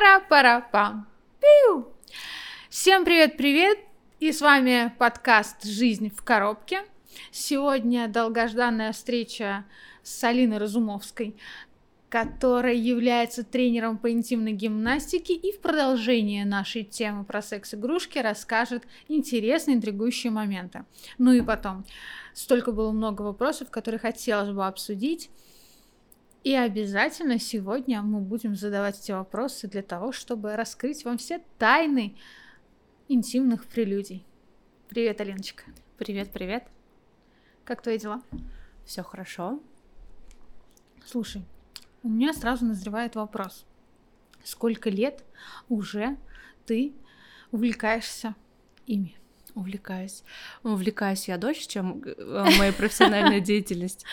[0.00, 1.06] Пара-пара-пам.
[1.40, 1.92] Пиу.
[2.70, 3.78] Всем привет-привет!
[4.18, 6.84] И с вами подкаст «Жизнь в коробке».
[7.30, 9.66] Сегодня долгожданная встреча
[10.02, 11.36] с Алиной Разумовской,
[12.08, 19.76] которая является тренером по интимной гимнастике и в продолжение нашей темы про секс-игрушки расскажет интересные,
[19.76, 20.86] интригующие моменты.
[21.18, 21.84] Ну и потом,
[22.32, 25.28] столько было много вопросов, которые хотелось бы обсудить.
[26.42, 32.16] И обязательно сегодня мы будем задавать эти вопросы для того, чтобы раскрыть вам все тайны
[33.08, 34.24] интимных прелюдий.
[34.88, 35.64] Привет, Алиночка.
[35.98, 36.66] Привет, привет.
[37.64, 38.22] Как твои дела?
[38.86, 39.60] Все хорошо.
[41.04, 41.42] Слушай,
[42.02, 43.66] у меня сразу назревает вопрос.
[44.42, 45.22] Сколько лет
[45.68, 46.16] уже
[46.64, 46.94] ты
[47.50, 48.34] увлекаешься
[48.86, 49.19] ими?
[49.54, 50.22] Увлекаюсь.
[50.62, 54.04] Увлекаюсь я дольше, чем э, моя профессиональная деятельность.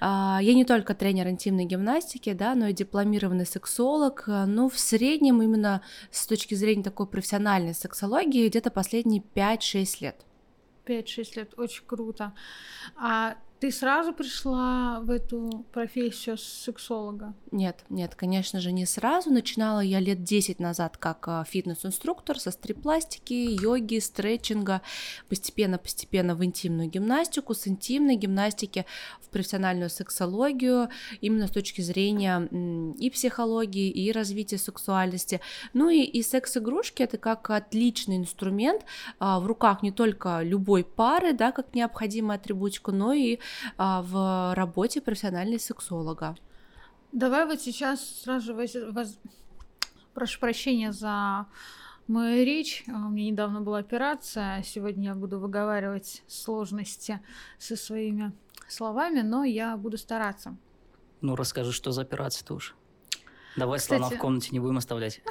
[0.00, 4.24] А, я не только тренер интимной гимнастики, да, но и дипломированный сексолог.
[4.26, 10.24] Ну, в среднем именно с точки зрения такой профессиональной сексологии где-то последние 5-6 лет.
[10.86, 12.32] 5-6 лет, очень круто.
[12.96, 17.34] А ты сразу пришла в эту профессию сексолога?
[17.50, 19.30] Нет, нет, конечно же, не сразу.
[19.30, 24.80] Начинала я лет 10 назад как а, фитнес-инструктор со стрип-пластики, йоги, стретчинга,
[25.28, 28.86] постепенно-постепенно в интимную гимнастику, с интимной гимнастики
[29.20, 30.88] в профессиональную сексологию,
[31.20, 32.48] именно с точки зрения
[32.98, 35.40] и психологии, и развития сексуальности.
[35.74, 38.86] Ну и, и секс-игрушки это как отличный инструмент
[39.18, 43.38] а, в руках не только любой пары, да, как необходимая атрибутика, но и
[43.76, 46.36] в работе профессионального сексолога.
[47.12, 48.74] Давай вот сейчас сразу же воз...
[48.92, 49.18] Воз...
[50.14, 51.46] прошу прощения за
[52.06, 52.84] мою речь.
[52.88, 54.62] А, у меня недавно была операция.
[54.62, 57.20] Сегодня я буду выговаривать сложности
[57.58, 58.32] со своими
[58.68, 60.56] словами, но я буду стараться.
[61.20, 62.74] Ну, расскажи, что за операция-то уж.
[63.56, 64.00] Давай Кстати...
[64.00, 65.20] слона в комнате не будем оставлять.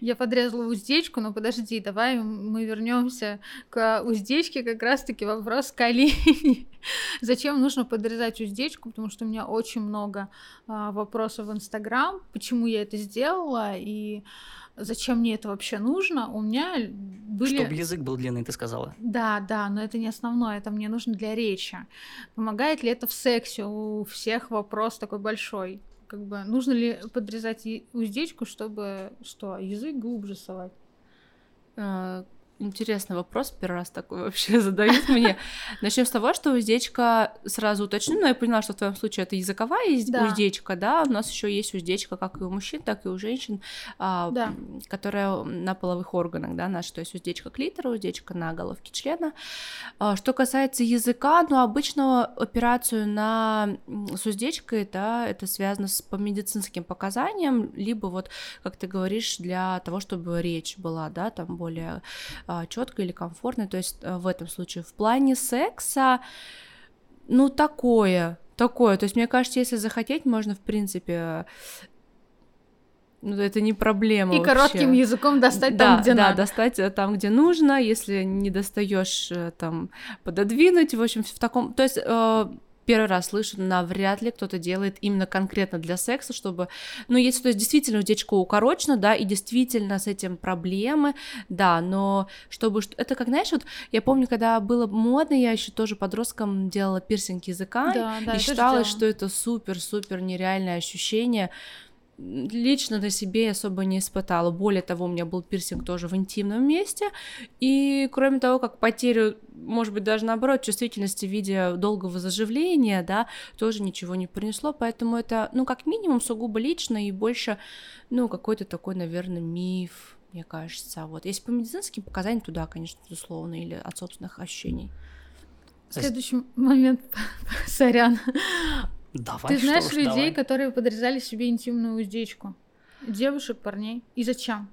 [0.00, 6.66] Я подрезала уздечку, но подожди, давай мы вернемся к уздечке, как раз-таки вопрос к Алине.
[7.20, 8.90] Зачем нужно подрезать уздечку?
[8.90, 10.28] Потому что у меня очень много
[10.66, 14.22] а, вопросов в Инстаграм, почему я это сделала и
[14.78, 16.28] зачем мне это вообще нужно.
[16.28, 16.74] У меня
[17.28, 17.56] были...
[17.56, 18.94] Чтобы язык был длинный, ты сказала.
[18.98, 21.78] Да, да, но это не основное, это мне нужно для речи.
[22.34, 23.64] Помогает ли это в сексе?
[23.64, 25.80] У всех вопрос такой большой.
[26.08, 30.72] Как бы нужно ли подрезать уздечку, чтобы что, язык глубже совать?
[32.60, 35.36] Интересный вопрос, первый раз такой вообще задают мне.
[35.82, 39.36] Начнем с того, что уздечка, сразу уточню, но я поняла, что в твоем случае это
[39.36, 40.26] языковая да.
[40.26, 43.62] уздечка, да, у нас еще есть уздечка как и у мужчин, так и у женщин,
[43.98, 44.52] а, да.
[44.88, 49.34] которая на половых органах, да, наша, то есть уздечка клитора, уздечка на головке члена.
[50.00, 53.76] А, что касается языка, ну, обычно операцию на
[54.16, 58.30] с уздечкой, да, это связано с по медицинским показаниям, либо вот,
[58.64, 62.02] как ты говоришь, для того, чтобы речь была, да, там более
[62.68, 63.68] четко или комфортно.
[63.68, 66.20] То есть э, в этом случае в плане секса,
[67.28, 68.96] ну такое, такое.
[68.96, 71.46] То есть мне кажется, если захотеть, можно в принципе
[73.20, 74.34] ну, это не проблема.
[74.34, 74.54] И вообще.
[74.54, 76.36] коротким языком достать да, там, где да, надо.
[76.36, 77.80] Да, достать э, там, где нужно.
[77.80, 79.90] Если не достаешь, э, там,
[80.22, 80.94] пододвинуть.
[80.94, 81.74] В общем, в таком.
[81.74, 81.98] То есть
[82.88, 86.68] первый раз слышу, навряд ли кто-то делает именно конкретно для секса, чтобы,
[87.06, 91.14] ну, если то есть действительно уздечка укорочена, да, и действительно с этим проблемы,
[91.50, 95.96] да, но чтобы, это как, знаешь, вот я помню, когда было модно, я еще тоже
[95.96, 101.50] подростком делала пирсинг языка, да, да, и считалось, что это супер-супер нереальное ощущение,
[102.18, 104.50] лично на себе особо не испытала.
[104.50, 107.06] Более того, у меня был пирсинг тоже в интимном месте.
[107.60, 113.28] И кроме того, как потерю, может быть, даже наоборот, чувствительности в виде долгого заживления, да,
[113.56, 114.72] тоже ничего не принесло.
[114.72, 117.58] Поэтому это, ну, как минимум, сугубо лично и больше,
[118.10, 121.06] ну, какой-то такой, наверное, миф, мне кажется.
[121.06, 121.24] Вот.
[121.24, 124.90] Если по медицинским показаниям, то да, конечно, безусловно, или от собственных ощущений.
[125.90, 127.00] Следующий момент,
[127.66, 128.18] сорян.
[129.14, 130.34] Давай, Ты знаешь уж, людей, давай.
[130.34, 132.54] которые подрезали себе интимную уздечку?
[133.06, 134.02] Девушек, парней.
[134.16, 134.68] И зачем?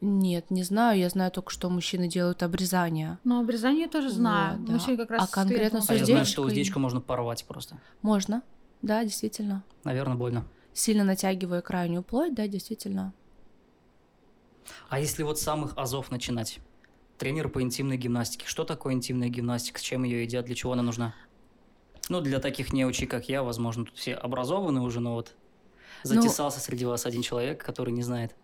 [0.00, 0.98] Нет, не знаю.
[0.98, 3.18] Я знаю только, что мужчины делают обрезание.
[3.24, 4.58] Но обрезание я тоже знаю.
[4.58, 4.72] Вот, да.
[4.74, 6.32] Мужчины как раз А конкретно с А я знаю, уздечкой?
[6.32, 7.78] что уздечку можно порвать просто.
[8.02, 8.42] Можно.
[8.82, 9.64] Да, действительно.
[9.84, 10.44] Наверное, больно.
[10.72, 13.12] Сильно натягивая крайнюю плоть, да, действительно.
[14.88, 16.58] А если вот с самых азов начинать?
[17.18, 18.46] Тренер по интимной гимнастике.
[18.46, 19.78] Что такое интимная гимнастика?
[19.78, 20.44] С чем ее едят?
[20.44, 21.14] Для чего она нужна?
[22.08, 25.34] Ну, для таких неучей, как я, возможно, тут все образованы уже, но вот
[26.02, 28.34] затесался ну, среди вас один человек, который не знает.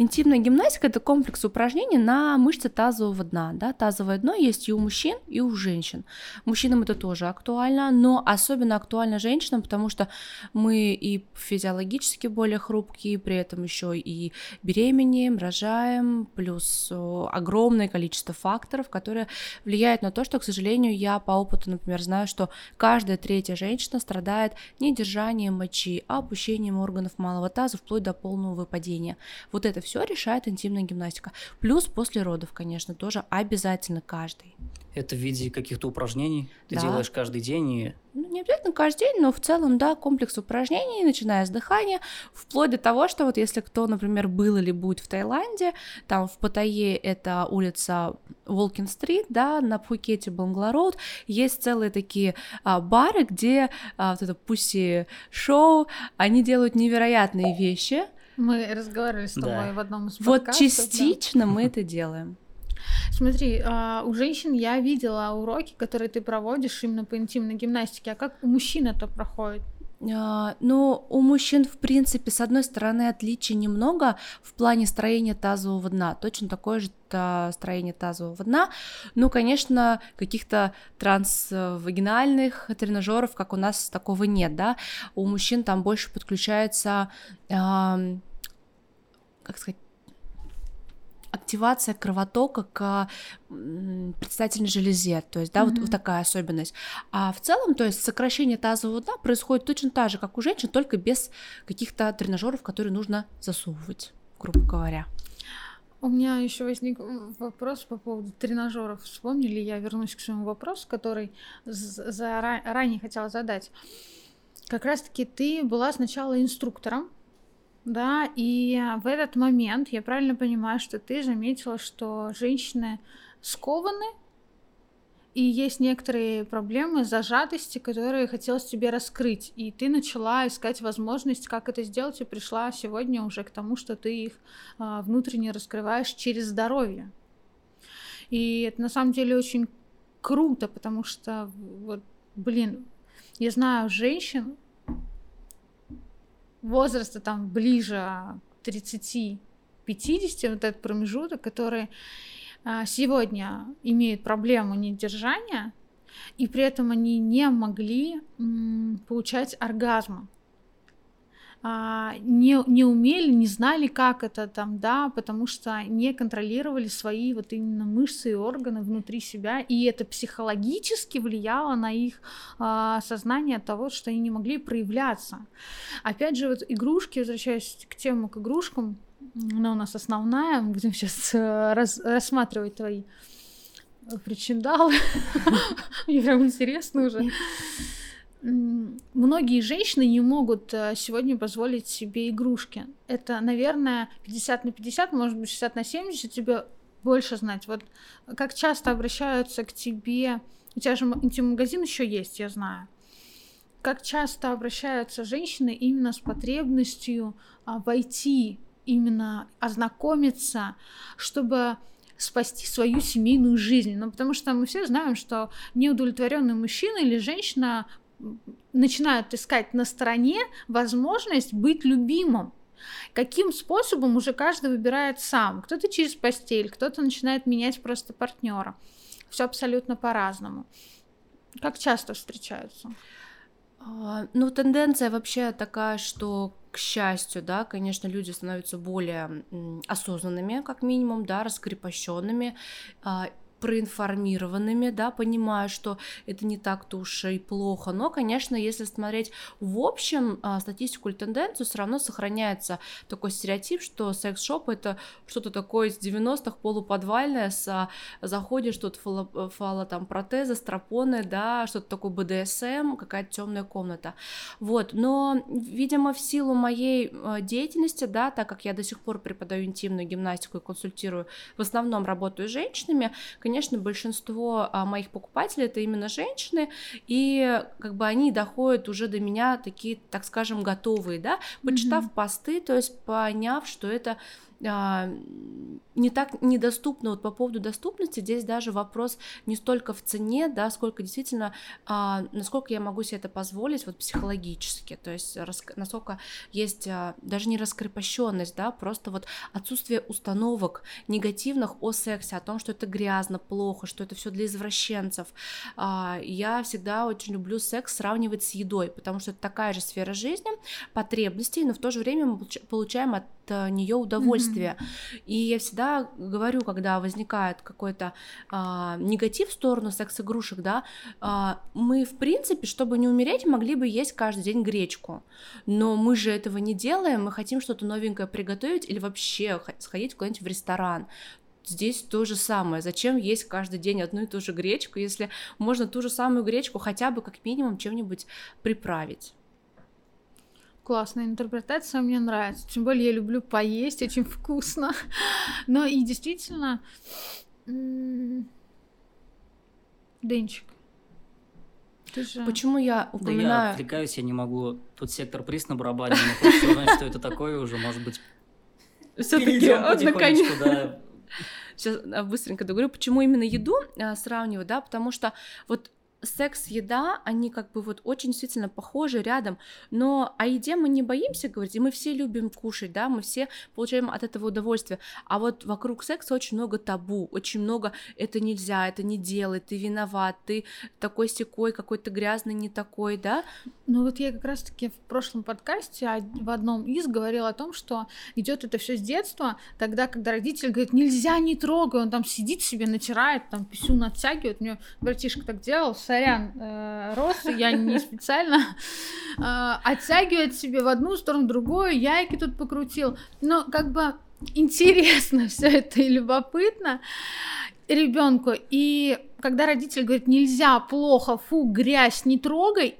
[0.00, 3.52] Интимная гимнастика это комплекс упражнений на мышцы тазового дна.
[3.52, 3.74] Да?
[3.74, 6.06] Тазовое дно есть и у мужчин, и у женщин.
[6.46, 10.08] Мужчинам это тоже актуально, но особенно актуально женщинам, потому что
[10.54, 14.32] мы и физиологически более хрупкие, при этом еще и
[14.62, 19.26] беременеем, рожаем, плюс огромное количество факторов, которые
[19.66, 22.48] влияют на то, что, к сожалению, я по опыту, например, знаю, что
[22.78, 29.18] каждая третья женщина страдает недержанием мочи, опущением органов малого таза вплоть до полного выпадения.
[29.52, 31.32] Вот это все решает интимная гимнастика.
[31.60, 34.54] Плюс после родов, конечно, тоже обязательно каждый.
[34.94, 36.80] Это в виде каких-то упражнений ты да.
[36.80, 41.04] делаешь каждый день и ну, не обязательно каждый день, но в целом, да, комплекс упражнений,
[41.04, 42.00] начиная с дыхания,
[42.32, 45.74] вплоть до того, что вот если кто, например, был или будет в Таиланде,
[46.08, 48.16] там в Паттайе это улица
[48.46, 50.96] Волкин-стрит, да, на Пхукете Бангларод,
[51.28, 52.34] есть целые такие
[52.64, 58.04] а, бары, где а, вот это пусси-шоу, они делают невероятные вещи.
[58.40, 59.72] Мы разговаривали с тобой да.
[59.74, 60.46] в одном из подкастов.
[60.46, 61.46] Вот частично да.
[61.46, 62.36] мы это делаем.
[63.12, 68.14] Смотри, а, у женщин я видела уроки, которые ты проводишь именно по интимной гимнастике, а
[68.14, 69.62] как у мужчин это проходит?
[70.00, 75.90] Uh, ну, у мужчин, в принципе, с одной стороны, отличий немного в плане строения тазового
[75.90, 76.14] дна.
[76.14, 76.88] Точно такое же
[77.52, 78.70] строение тазового дна.
[79.14, 84.78] Ну, конечно, каких-то трансвагинальных тренажеров, как у нас, такого нет, да.
[85.14, 87.10] У мужчин там больше подключается,
[87.50, 88.20] uh,
[89.50, 89.76] как сказать,
[91.32, 93.08] активация кровотока к
[93.48, 95.70] предстательной железе, то есть, да, mm-hmm.
[95.70, 96.74] вот, вот такая особенность.
[97.12, 100.68] А в целом, то есть сокращение тазового дна происходит точно так же, как у женщин,
[100.68, 101.30] только без
[101.66, 105.06] каких-то тренажеров, которые нужно засовывать, грубо говоря.
[106.00, 106.98] У меня еще возник
[107.38, 109.02] вопрос по поводу тренажеров.
[109.02, 111.32] Вспомнили, я вернусь к своему вопросу, который
[111.66, 113.70] за, ранее хотела задать.
[114.68, 117.10] Как раз-таки ты была сначала инструктором,
[117.84, 123.00] да, и в этот момент я правильно понимаю, что ты заметила, что женщины
[123.40, 124.06] скованы,
[125.32, 129.52] и есть некоторые проблемы зажатости, которые хотелось тебе раскрыть.
[129.54, 133.94] И ты начала искать возможность, как это сделать, и пришла сегодня уже к тому, что
[133.94, 134.32] ты их
[134.78, 137.10] а, внутренне раскрываешь через здоровье.
[138.30, 139.68] И это на самом деле очень
[140.20, 141.48] круто, потому что,
[141.84, 142.02] вот,
[142.34, 142.84] блин,
[143.38, 144.56] я знаю женщин,
[146.62, 149.38] возраста там ближе 30-50,
[150.50, 151.88] вот этот промежуток, который
[152.64, 155.72] а, сегодня имеют проблему недержания,
[156.36, 158.20] и при этом они не могли
[159.08, 160.28] получать оргазм
[161.62, 167.34] а, не, не умели, не знали, как это там, да, потому что не контролировали свои
[167.34, 172.22] вот именно мышцы и органы внутри себя, и это психологически влияло на их
[172.58, 175.44] а, сознание от того, что они не могли проявляться.
[176.02, 178.96] Опять же, вот игрушки, возвращаясь к тему к игрушкам,
[179.52, 183.02] она у нас основная, мы будем сейчас э, раз, рассматривать твои
[184.24, 184.94] причиндалы.
[186.06, 187.30] Мне прям интересно уже
[188.42, 192.86] многие женщины не могут э, сегодня позволить себе игрушки.
[193.06, 196.64] Это, наверное, 50 на 50, может быть, 60 на 70, тебе
[197.02, 197.66] больше знать.
[197.66, 197.84] Вот
[198.36, 200.40] как часто обращаются к тебе,
[200.76, 202.88] у тебя же интим-магазин еще есть, я знаю.
[203.82, 207.34] Как часто обращаются женщины именно с потребностью
[207.64, 210.76] а, войти, именно ознакомиться,
[211.16, 211.76] чтобы
[212.18, 213.96] спасти свою семейную жизнь.
[213.96, 217.86] Ну, потому что мы все знаем, что неудовлетворенный мужчина или женщина
[218.72, 222.52] начинают искать на стороне возможность быть любимым.
[223.12, 225.62] Каким способом уже каждый выбирает сам.
[225.62, 228.76] Кто-то через постель, кто-то начинает менять просто партнера.
[229.28, 230.66] Все абсолютно по-разному.
[231.60, 232.90] Как часто встречаются?
[233.80, 239.44] А, ну, тенденция вообще такая, что к счастью, да, конечно, люди становятся более
[239.88, 242.56] осознанными, как минимум, да, раскрепощенными,
[243.02, 243.28] а,
[243.60, 247.92] проинформированными, да, понимая, что это не так-то уж и плохо.
[247.92, 253.82] Но, конечно, если смотреть в общем а, статистику или тенденцию, все равно сохраняется такой стереотип,
[253.82, 257.88] что секс-шоп это что-то такое из 90-х полуподвальное, с, а,
[258.22, 264.14] заходишь, тут фало, фало там протезы, стропоны, да, что-то такое БДСМ, какая-то темная комната.
[264.58, 269.18] Вот, но, видимо, в силу моей а, деятельности, да, так как я до сих пор
[269.18, 271.26] преподаю интимную гимнастику и консультирую,
[271.56, 273.12] в основном работаю с женщинами,
[273.50, 276.70] конечно, большинство а, моих покупателей это именно женщины,
[277.08, 282.14] и как бы они доходят уже до меня такие, так скажем, готовые, да, почитав mm-hmm.
[282.14, 284.18] посты, то есть поняв, что это
[284.60, 287.10] не так недоступно.
[287.10, 291.54] Вот по поводу доступности здесь даже вопрос не столько в цене, да, сколько действительно,
[291.86, 296.18] а, насколько я могу себе это позволить вот психологически, то есть рас, насколько
[296.52, 302.58] есть а, даже не раскрепощенность, да, просто вот отсутствие установок негативных о сексе, о том,
[302.58, 305.28] что это грязно, плохо, что это все для извращенцев.
[305.76, 310.12] А, я всегда очень люблю секс сравнивать с едой, потому что это такая же сфера
[310.12, 310.50] жизни,
[310.92, 312.38] потребностей, но в то же время мы
[312.68, 314.76] получаем от нее удовольствие.
[314.78, 315.22] Mm-hmm.
[315.26, 318.12] И я всегда говорю, когда возникает какой-то
[318.50, 320.84] а, негатив в сторону секс-игрушек, да,
[321.20, 325.22] а, мы, в принципе, чтобы не умереть, могли бы есть каждый день гречку.
[325.66, 330.42] Но мы же этого не делаем, мы хотим что-то новенькое приготовить или вообще сходить куда-нибудь
[330.42, 331.06] в ресторан.
[331.64, 332.82] Здесь то же самое.
[332.82, 335.28] Зачем есть каждый день одну и ту же гречку, если
[335.58, 338.26] можно ту же самую гречку хотя бы как минимум чем-нибудь
[338.62, 339.34] приправить?
[340.90, 342.66] Классная интерпретация, мне нравится.
[342.66, 344.90] Тем более я люблю поесть, очень вкусно.
[345.68, 346.80] Но и действительно,
[350.20, 350.64] Денчик,
[352.16, 352.44] же...
[352.44, 353.46] Почему я упоминаю...
[353.46, 354.80] Да я отвлекаюсь, я не могу.
[354.96, 358.20] Тут сектор приз на барабане, но хочется узнать, что это такое уже, может быть,
[359.16, 359.68] все-таки
[360.04, 360.58] наконец.
[360.58, 360.98] Да.
[361.76, 365.34] Сейчас а, быстренько договорю, почему именно еду а, сравниваю, да, потому что
[365.68, 369.58] вот секс, еда, они как бы вот очень действительно похожи рядом,
[369.90, 373.48] но о еде мы не боимся говорить, и мы все любим кушать, да, мы все
[373.74, 378.88] получаем от этого удовольствие, а вот вокруг секса очень много табу, очень много это нельзя,
[378.88, 380.64] это не делай, ты виноват, ты
[380.98, 383.44] такой секой, какой-то грязный, не такой, да?
[383.86, 388.06] Ну вот я как раз-таки в прошлом подкасте в одном из говорила о том, что
[388.36, 392.62] идет это все с детства, тогда, когда родитель говорит, нельзя, не трогай, он там сидит
[392.62, 398.76] себе, натирает, там писюн оттягивает, мне братишка так делал, сорян, э, рос, я не специально,
[399.38, 399.42] э,
[399.84, 403.16] оттягивает себе в одну сторону, в другую, яйки тут покрутил.
[403.40, 404.14] Но как бы
[404.54, 407.00] интересно все это и любопытно
[407.86, 408.52] ребенку.
[408.70, 412.96] И когда родитель говорит, нельзя, плохо, фу, грязь, не трогай,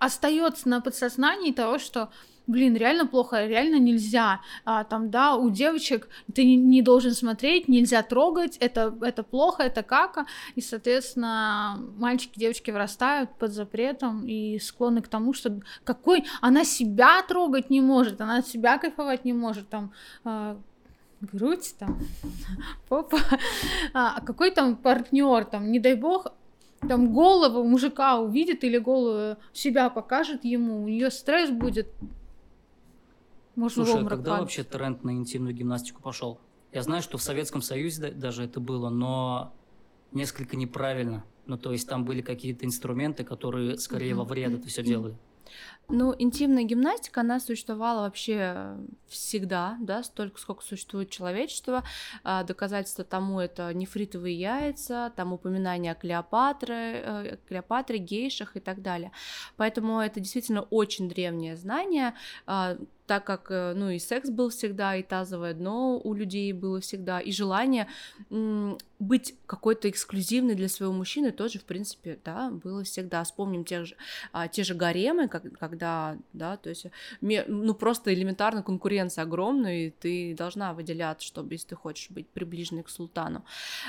[0.00, 2.10] остается на подсознании того, что
[2.48, 4.40] блин, реально плохо, реально нельзя.
[4.64, 9.62] А, там, да, у девочек ты не, не должен смотреть, нельзя трогать, это, это плохо,
[9.62, 10.26] это кака.
[10.56, 17.22] И, соответственно, мальчики, девочки вырастают под запретом и склонны к тому, что какой она себя
[17.22, 19.92] трогать не может, она себя кайфовать не может, там,
[20.24, 20.56] э,
[21.20, 21.98] грудь, там,
[22.88, 23.18] попа,
[23.92, 26.28] а, а какой там партнер, там, не дай бог,
[26.88, 31.88] там голову мужика увидит или голову себя покажет ему, у нее стресс будет,
[33.58, 36.38] можно Слушай, а когда вообще тренд на интимную гимнастику пошел?
[36.72, 39.52] Я знаю, что в Советском Союзе даже это было, но
[40.12, 41.24] несколько неправильно.
[41.46, 45.16] Ну, то есть там были какие-то инструменты, которые скорее во вред это все делали.
[45.88, 48.76] Ну, интимная гимнастика, она существовала вообще
[49.08, 51.82] всегда, да, столько, сколько существует человечество.
[52.22, 58.82] А, доказательство тому это нефритовые яйца, там упоминание о Клеопатре, э, Клеопатре, гейшах и так
[58.82, 59.10] далее.
[59.56, 62.14] Поэтому это действительно очень древнее знание.
[63.08, 67.20] Так как, э, ну, и секс был всегда, и тазовое дно у людей было всегда,
[67.20, 67.88] и желание
[68.98, 73.24] быть какой-то эксклюзивной для своего мужчины тоже, в принципе, да, было всегда.
[73.24, 73.96] Вспомним тех же,
[74.32, 76.84] а, те же гаремы, как, когда, да, то есть,
[77.22, 82.82] ну, просто элементарно конкуренция огромная, и ты должна выделяться, чтобы, если ты хочешь быть приближенной
[82.82, 83.42] к султану.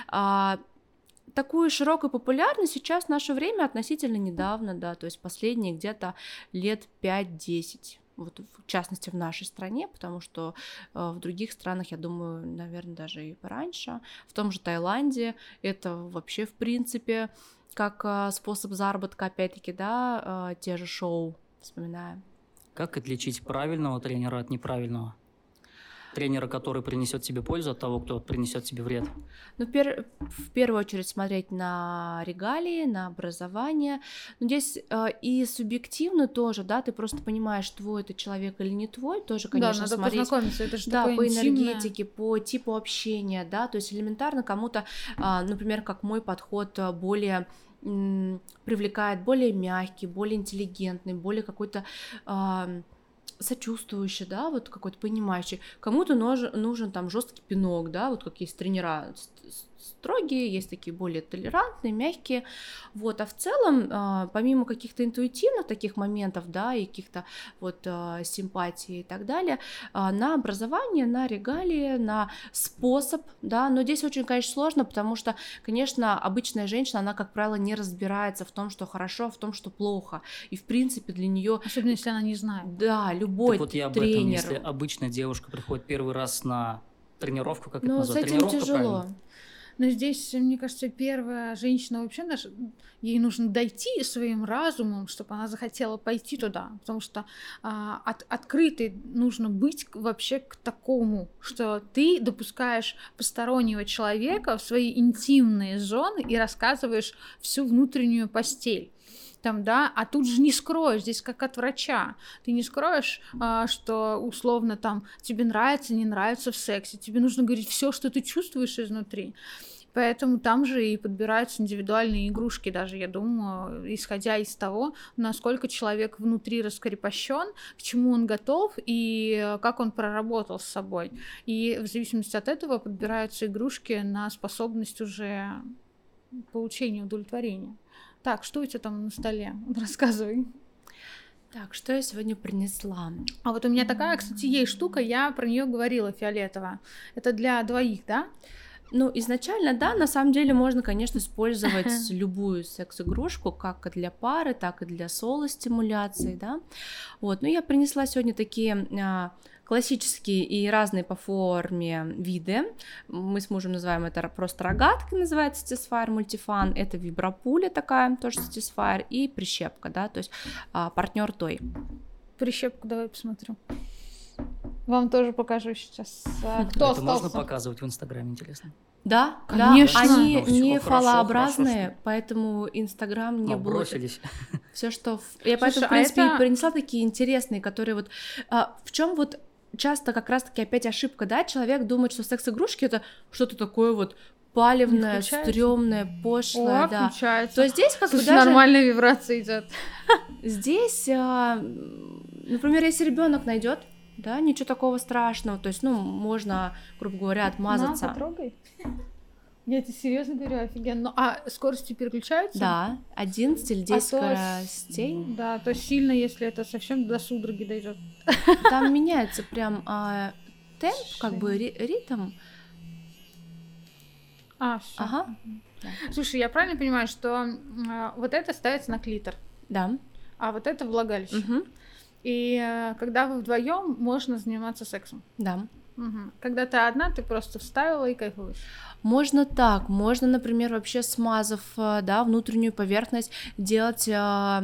[0.08, 0.60] А,
[1.34, 6.16] такую широкую популярность сейчас в наше время относительно недавно, да, то есть последние где-то
[6.54, 10.54] лет 5-10 вот в частности в нашей стране, потому что
[10.94, 15.96] э, в других странах, я думаю, наверное, даже и пораньше, в том же Таиланде это
[15.96, 17.30] вообще в принципе
[17.74, 22.22] как э, способ заработка, опять-таки, да, э, те же шоу вспоминаем.
[22.74, 25.16] Как отличить правильного тренера от неправильного?
[26.14, 29.06] Тренера, который принесет тебе пользу от того, кто принесет тебе вред?
[29.58, 30.06] Ну, пер...
[30.20, 34.00] в первую очередь смотреть на регалии, на образование.
[34.40, 38.88] Но здесь э, и субъективно тоже, да, ты просто понимаешь, твой это человек или не
[38.88, 40.20] твой, тоже, конечно, да, надо смотреть.
[40.20, 41.64] познакомиться, это же Да, по интимное.
[41.64, 44.86] энергетике, по типу общения, да, то есть элементарно кому-то,
[45.18, 47.48] э, например, как мой подход э, более
[47.82, 51.86] привлекает более мягкий, более интеллигентный, более какой-то
[52.26, 52.82] э,
[53.40, 55.62] сочувствующий, да, вот какой-то понимающий.
[55.80, 59.14] Кому-то нужен, нужен там жесткий пинок, да, вот как есть тренера
[59.90, 62.44] строгие, есть такие более толерантные, мягкие,
[62.94, 67.26] вот, а в целом, а, помимо каких-то интуитивных таких моментов, да, и каких-то
[67.60, 69.60] вот а, симпатий и так далее,
[69.94, 75.36] а, на образование, на регалии, на способ, да, но здесь очень, конечно, сложно, потому что,
[75.64, 79.70] конечно, обычная женщина, она, как правило, не разбирается в том, что хорошо, в том, что
[79.70, 81.62] плохо, и, в принципе, для нее...
[81.66, 82.78] Особенно, если она не знает.
[82.78, 84.40] Да, любой так вот я об тренер...
[84.40, 86.82] этом, если обычная девушка приходит первый раз на
[87.20, 88.30] тренировку, как ну, это назвать?
[88.30, 89.02] с этим тяжело.
[89.02, 89.16] Правильно.
[89.80, 92.52] Но здесь, мне кажется, первая женщина вообще наша,
[93.02, 97.26] ей нужно дойти своим разумом, чтобы она захотела пойти туда, потому что
[97.64, 104.92] а, от, открытой нужно быть вообще к такому, что ты допускаешь постороннего человека в свои
[105.00, 108.92] интимные зоны и рассказываешь всю внутреннюю постель
[109.42, 113.68] там, да, а тут же не скроешь, здесь как от врача, ты не скроешь, а,
[113.68, 118.22] что условно там тебе нравится, не нравится в сексе, тебе нужно говорить все, что ты
[118.22, 119.34] чувствуешь изнутри.
[119.94, 126.20] Поэтому там же и подбираются индивидуальные игрушки, даже, я думаю, исходя из того, насколько человек
[126.20, 131.12] внутри раскрепощен, к чему он готов и как он проработал с собой.
[131.46, 135.50] И в зависимости от этого подбираются игрушки на способность уже
[136.52, 137.76] получения удовлетворения.
[138.24, 139.56] Так, что у тебя там на столе?
[139.80, 140.46] Рассказывай.
[141.52, 143.12] Так, что я сегодня принесла?
[143.44, 146.80] А вот у меня такая, кстати, есть штука, я про нее говорила фиолетовая.
[147.16, 148.28] Это для двоих, да?
[148.92, 154.82] Ну, изначально, да, на самом деле можно, конечно, использовать любую секс-игрушку, как для пары, так
[154.82, 156.60] и для соло-стимуляции, да.
[157.22, 159.32] Вот, но я принесла сегодня такие а,
[159.70, 162.64] классические и разные по форме виды.
[163.08, 166.74] Мы с мужем называем это просто рогатка, называется Satisfyer мультифан.
[166.76, 170.32] Это вибропуля такая, тоже Satisfyer, и прищепка, да, то есть
[170.74, 171.60] а, партнер той.
[172.40, 173.58] Прищепку давай посмотрю.
[174.88, 176.24] Вам тоже покажу сейчас.
[176.44, 178.72] А, кто Это можно показывать в Инстаграме, интересно?
[179.06, 180.02] Да, конечно.
[180.04, 183.84] Да, они ну, не хорошо, фалообразные, хорошо, поэтому Инстаграм не был.
[184.74, 186.38] Все, что я Слушай, поэтому в принципе а это...
[186.38, 188.10] принесла такие интересные, которые вот
[188.50, 189.40] а, в чем вот
[189.78, 194.16] часто как раз-таки опять ошибка, да, человек думает, что секс-игрушки это что-то такое вот
[194.54, 197.10] палевное, стрёмное, пошлое, О, да.
[197.10, 197.56] Включается.
[197.56, 198.46] То здесь как Слушай, бы даже...
[198.46, 199.66] нормальная вибрация идет.
[200.44, 203.80] Здесь, а, например, если ребенок найдет,
[204.18, 208.08] да, ничего такого страшного, то есть, ну, можно, грубо говоря, отмазаться.
[208.08, 208.56] На, потрогай.
[209.70, 211.14] Я тебе серьезно говорю, офигенно.
[211.16, 212.60] А скорости переключаются?
[212.60, 215.26] Да, 11 или 10 а скоростей.
[215.38, 217.96] Да, то сильно, если это совсем до судороги дойдет.
[218.68, 220.34] Там меняется прям а,
[220.80, 222.32] темп, как бы ритм.
[224.58, 225.04] А, все.
[225.04, 225.36] Ага.
[225.84, 225.90] Да.
[226.14, 227.46] Слушай, я правильно понимаю, что
[227.92, 229.36] а, вот это ставится на клитор?
[229.70, 230.00] Да.
[230.40, 231.38] А вот это влагалище.
[231.38, 231.68] Угу.
[232.24, 235.22] И а, когда вы вдвоем, можно заниматься сексом.
[235.38, 235.68] Да.
[235.96, 236.32] Угу.
[236.40, 238.58] Когда ты одна, ты просто вставила и кайфуешь.
[239.04, 244.62] Можно так, можно, например, вообще смазав, э, да, внутреннюю поверхность, делать э,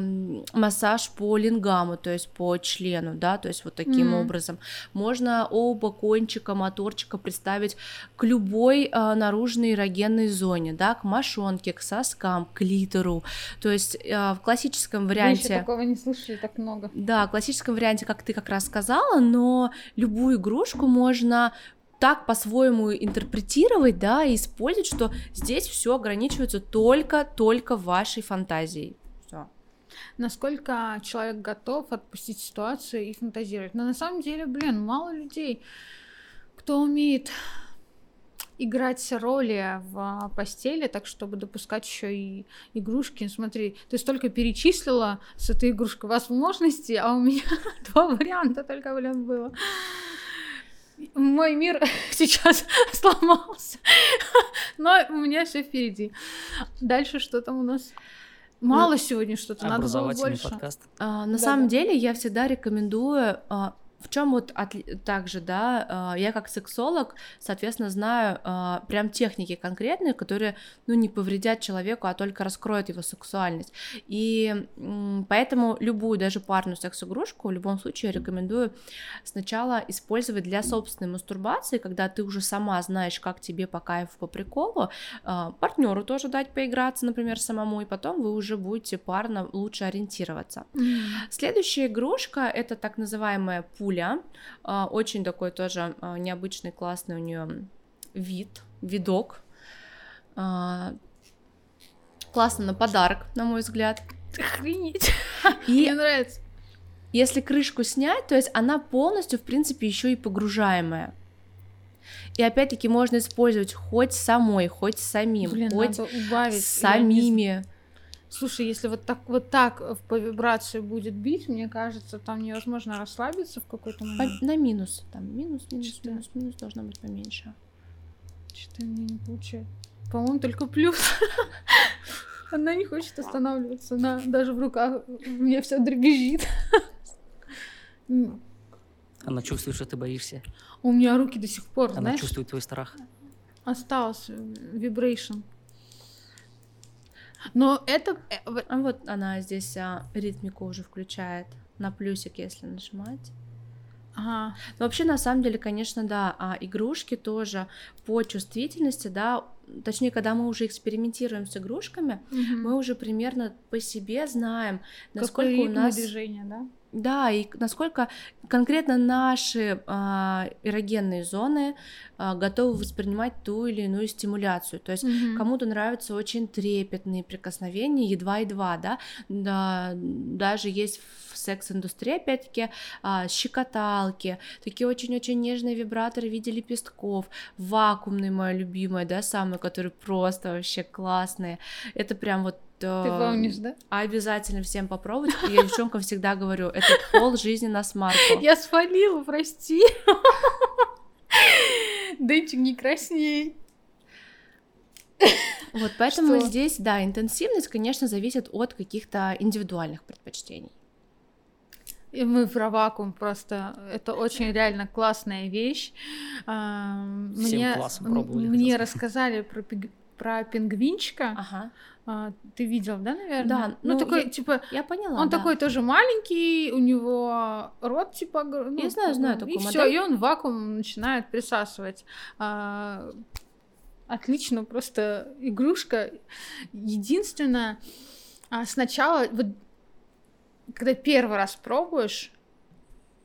[0.54, 4.22] массаж по лингаму, то есть по члену, да, то есть вот таким mm-hmm.
[4.22, 4.60] образом.
[4.94, 7.78] Можно оба кончика моторчика представить
[8.16, 13.24] к любой э, наружной эрогенной зоне, да, к мошонке, к соскам, к литеру,
[13.62, 15.42] то есть э, в классическом варианте...
[15.42, 16.92] Вы еще такого не слышали так много.
[16.94, 21.54] Да, в классическом варианте, как ты как раз сказала, но любую игрушку можно
[22.06, 28.96] так по-своему интерпретировать, да, и использовать, что здесь все ограничивается только-только вашей фантазией.
[29.26, 29.50] Все.
[30.20, 33.74] Насколько человек готов отпустить ситуацию и фантазировать.
[33.74, 35.64] Но на самом деле, блин, мало людей,
[36.56, 37.32] кто умеет
[38.60, 43.28] играть роли в постели, так чтобы допускать еще и игрушки.
[43.28, 47.42] Смотри, ты столько перечислила с этой игрушкой возможностей, а у меня
[47.92, 49.52] два варианта только, блин, было
[51.14, 53.78] мой мир сейчас сломался,
[54.78, 56.12] но у меня все впереди.
[56.82, 57.94] Дальше что там у нас?
[58.62, 60.50] Мало ну, сегодня что-то, надо было больше.
[60.50, 60.82] подкаст.
[60.98, 61.72] А, на да, самом да.
[61.72, 67.16] деле я всегда рекомендую а, в чем вот от, также, да, э, я как сексолог,
[67.40, 73.02] соответственно, знаю э, прям техники конкретные, которые, ну, не повредят человеку, а только раскроют его
[73.02, 73.74] сексуальность.
[74.08, 74.68] И
[75.28, 78.72] поэтому любую, даже парную секс-игрушку, в любом случае рекомендую
[79.24, 84.28] сначала использовать для собственной мастурбации, когда ты уже сама знаешь, как тебе по кайфу, по
[84.28, 84.90] приколу,
[85.24, 90.66] э, партнеру тоже дать поиграться, например, самому, и потом вы уже будете парно лучше ориентироваться.
[90.74, 91.32] Mm-hmm.
[91.32, 94.20] Следующая игрушка это так называемая пуля Юля.
[94.64, 97.66] А, очень такой тоже а, необычный, классный у нее
[98.14, 99.42] вид, видок.
[100.36, 100.94] А,
[102.34, 104.02] классно на подарок, на мой взгляд.
[104.38, 105.12] Охренеть.
[105.68, 106.42] И Мне нравится.
[107.14, 111.14] Если крышку снять, то есть она полностью, в принципе, еще и погружаемая.
[112.38, 116.64] И опять-таки можно использовать хоть самой, хоть самим, Блин, хоть убавить.
[116.64, 117.64] самими.
[118.30, 123.62] Слушай, если вот так вот так по вибрации будет бить, мне кажется, там невозможно расслабиться
[123.62, 124.40] в какой-то момент.
[124.40, 126.10] По, на минус, там минус, минус, Что?
[126.10, 127.54] минус, минус должно быть поменьше.
[128.54, 129.72] Что-то мне не получается.
[130.12, 130.98] По-моему, только плюс.
[132.52, 136.48] Она не хочет останавливаться, она даже в руках у меня все дребезжит.
[138.08, 140.44] Она чувствует, что ты боишься.
[140.84, 142.96] У меня руки до сих пор, Она знаешь, чувствует твой страх.
[143.64, 145.40] остался вибрейшн.
[147.54, 148.18] Но это...
[148.30, 148.36] э,
[148.68, 153.32] А вот она здесь а, ритмику уже включает на плюсик, если нажимать.
[154.16, 154.56] Ага.
[154.80, 157.68] Но вообще, на самом деле, конечно, да, а игрушки тоже
[158.06, 159.44] по чувствительности, да,
[159.84, 162.62] точнее, когда мы уже экспериментируем с игрушками, Мгм.
[162.64, 164.80] мы уже примерно по себе знаем,
[165.14, 165.96] насколько Какой у нас...
[165.96, 166.66] движения, да?
[166.96, 168.08] Да, и насколько
[168.48, 171.76] конкретно наши а, эрогенные зоны
[172.18, 174.80] а, готовы воспринимать ту или иную стимуляцию.
[174.80, 175.38] То есть Мгм.
[175.38, 182.70] Кому-то нравятся очень трепетные прикосновения, едва-едва, да, да, даже есть в секс-индустрии, опять-таки,
[183.04, 187.26] а, щекоталки, такие очень-очень нежные вибраторы в виде лепестков,
[187.58, 191.60] вакуумные, моя любимая, да, самые, которые просто вообще классные,
[191.94, 193.76] это прям вот Ты помнишь, да?
[193.90, 195.34] Обязательно всем попробовать.
[195.50, 198.18] Я девчонкам всегда говорю, это пол жизни на смарку.
[198.42, 199.82] Я свалила, прости.
[202.20, 203.56] Дэнчик, не красней.
[205.74, 206.48] Вот поэтому Что?
[206.48, 210.72] здесь, да, интенсивность, конечно, зависит от каких-то индивидуальных предпочтений.
[212.12, 213.76] И мы про вакуум просто.
[213.92, 215.92] Это очень реально классная вещь.
[216.46, 221.34] А, Всем Мне, классом пробовали, мне рассказали про, пиг- про пингвинчика.
[221.38, 221.72] Ага.
[222.08, 223.46] А, Ты видел, да, наверное?
[223.46, 225.20] Да, Ну, ну, такой, я- типа, Я поняла.
[225.22, 225.38] он да.
[225.38, 229.98] такой тоже маленький, у него рот, типа, ну, Я знаю, знаю такую И все, и
[229.98, 232.06] он вакуум начинает присасывать.
[232.38, 233.10] А,
[234.08, 236.12] Отлично, просто игрушка.
[236.74, 237.80] Единственное,
[238.52, 239.48] а, сначала, вот,
[240.76, 242.32] когда первый раз пробуешь,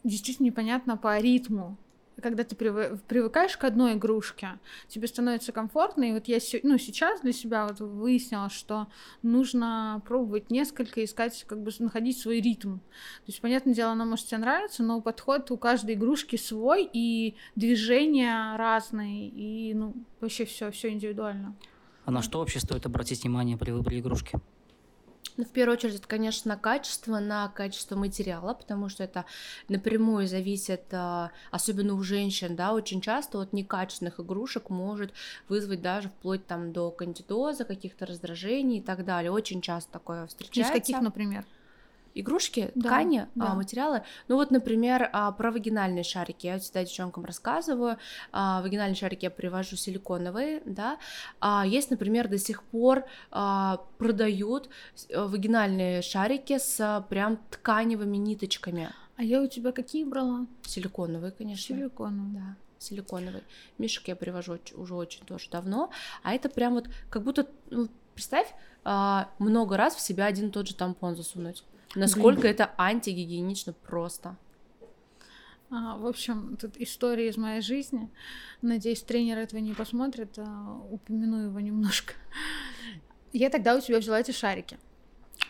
[0.05, 1.76] действительно непонятно по ритму.
[2.20, 6.04] Когда ты привы- привыкаешь к одной игрушке, тебе становится комфортно.
[6.04, 8.88] И вот я ну, сейчас для себя вот выяснила, что
[9.22, 12.78] нужно пробовать несколько, искать, как бы находить свой ритм.
[12.78, 17.37] То есть, понятное дело, она может тебе нравиться, но подход у каждой игрушки свой, и
[17.56, 21.54] движения разные, и ну, вообще все, все индивидуально.
[22.04, 24.40] А на что вообще стоит обратить внимание при выборе игрушки?
[25.36, 29.24] Ну, в первую очередь, это, конечно, качество, на качество материала, потому что это
[29.68, 35.12] напрямую зависит, а, особенно у женщин, да, очень часто от некачественных игрушек может
[35.48, 39.30] вызвать даже вплоть там до кандидоза, каких-то раздражений и так далее.
[39.30, 40.72] Очень часто такое Из встречается.
[40.72, 41.44] каких, например?
[42.14, 43.52] Игрушки, Да, ткани, да.
[43.52, 44.02] а, материалы.
[44.28, 46.46] Ну вот, например, а, про вагинальные шарики.
[46.46, 47.98] Я всегда девчонкам рассказываю.
[48.32, 50.98] А, Вагинальные шарики я привожу силиконовые, да.
[51.40, 54.68] А есть, например, до сих пор а, продают
[55.08, 58.90] э, вагинальные шарики с а, прям тканевыми ниточками.
[59.16, 60.46] А я у тебя какие брала?
[60.66, 61.76] Силиконовые, конечно.
[61.76, 62.32] Силиконовые.
[62.34, 63.42] Да, силиконовый.
[63.78, 65.90] Мишек я привожу уже очень тоже давно.
[66.22, 70.50] А это прям вот как будто, ну, представь, а, много раз в себя один и
[70.50, 71.62] тот же тампон засунуть.
[71.94, 74.37] Насколько это антигигиенично просто.
[75.70, 78.11] А, в общем, тут история из моей жизни.
[78.61, 82.14] Надеюсь, тренер этого не посмотрит, а, упомяну его немножко.
[83.33, 84.79] Я тогда у тебя взяла эти шарики.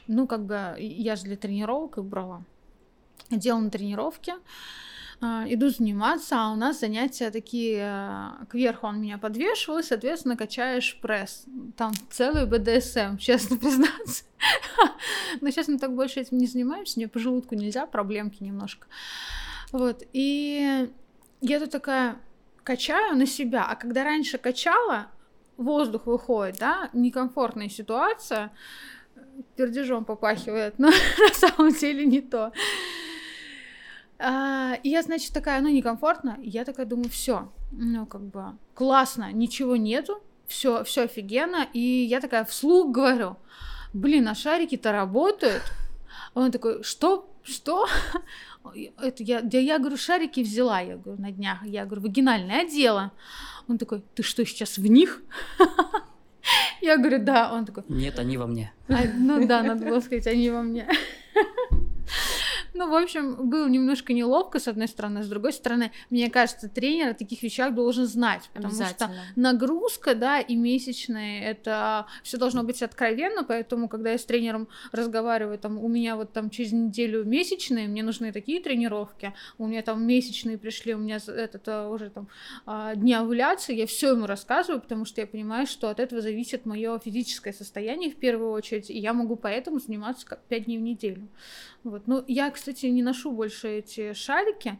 [0.07, 2.45] Ну, как бы, я же для тренировок их брала.
[3.31, 4.35] Делала на тренировке,
[5.23, 10.99] иду заниматься, а у нас занятия такие, а, кверху он меня подвешивал, и, соответственно, качаешь
[11.03, 11.45] пресс.
[11.77, 14.25] Там целый БДСМ, честно признаться.
[15.41, 18.87] Но сейчас мы так больше этим не занимаемся, мне по желудку нельзя, проблемки немножко.
[19.73, 20.89] Вот, и
[21.43, 22.17] я тут такая
[22.65, 25.09] качаю на себя, а когда раньше качала,
[25.59, 28.53] воздух выходит, да, некомфортная ситуация,
[29.57, 32.53] пердежом попахивает, но на самом деле не то.
[34.23, 38.53] А, и я, значит, такая, ну, некомфортно, и я такая думаю, все, ну, как бы,
[38.75, 43.37] классно, ничего нету, все, все офигенно, и я такая вслух говорю,
[43.95, 45.63] блин, а шарики-то работают?
[46.35, 47.89] Он такой, что, что?
[48.99, 53.13] Это я, да я говорю, шарики взяла, я говорю, на днях, я говорю, вагинальное отдела.
[53.69, 55.23] Он такой, ты что, сейчас в них?
[56.83, 57.53] Я говорю, да.
[57.53, 58.73] Он такой, Нет, они во мне.
[58.89, 60.89] «А, ну да, надо было сказать, они во мне.
[62.75, 67.09] Ну, в общем, было немножко неловко, с одной стороны, с другой стороны, мне кажется, тренер
[67.09, 72.83] о таких вещах должен знать, потому что нагрузка, да, и месячные, это все должно быть
[72.83, 77.89] откровенно, поэтому, когда я с тренером разговариваю, там, у меня вот там через неделю месячные,
[77.89, 82.29] мне нужны такие тренировки, у меня там месячные пришли, у меня этот а, уже там
[82.67, 86.67] а, дни овуляции, я все ему рассказываю, потому что я понимаю, что от этого зависит
[86.67, 90.83] мое физическое состояние в первую очередь, и я могу поэтому заниматься как 5 дней в
[90.83, 91.29] неделю.
[91.85, 92.07] Вот.
[92.07, 94.79] Ну, я, кстати, не ношу больше эти шарики.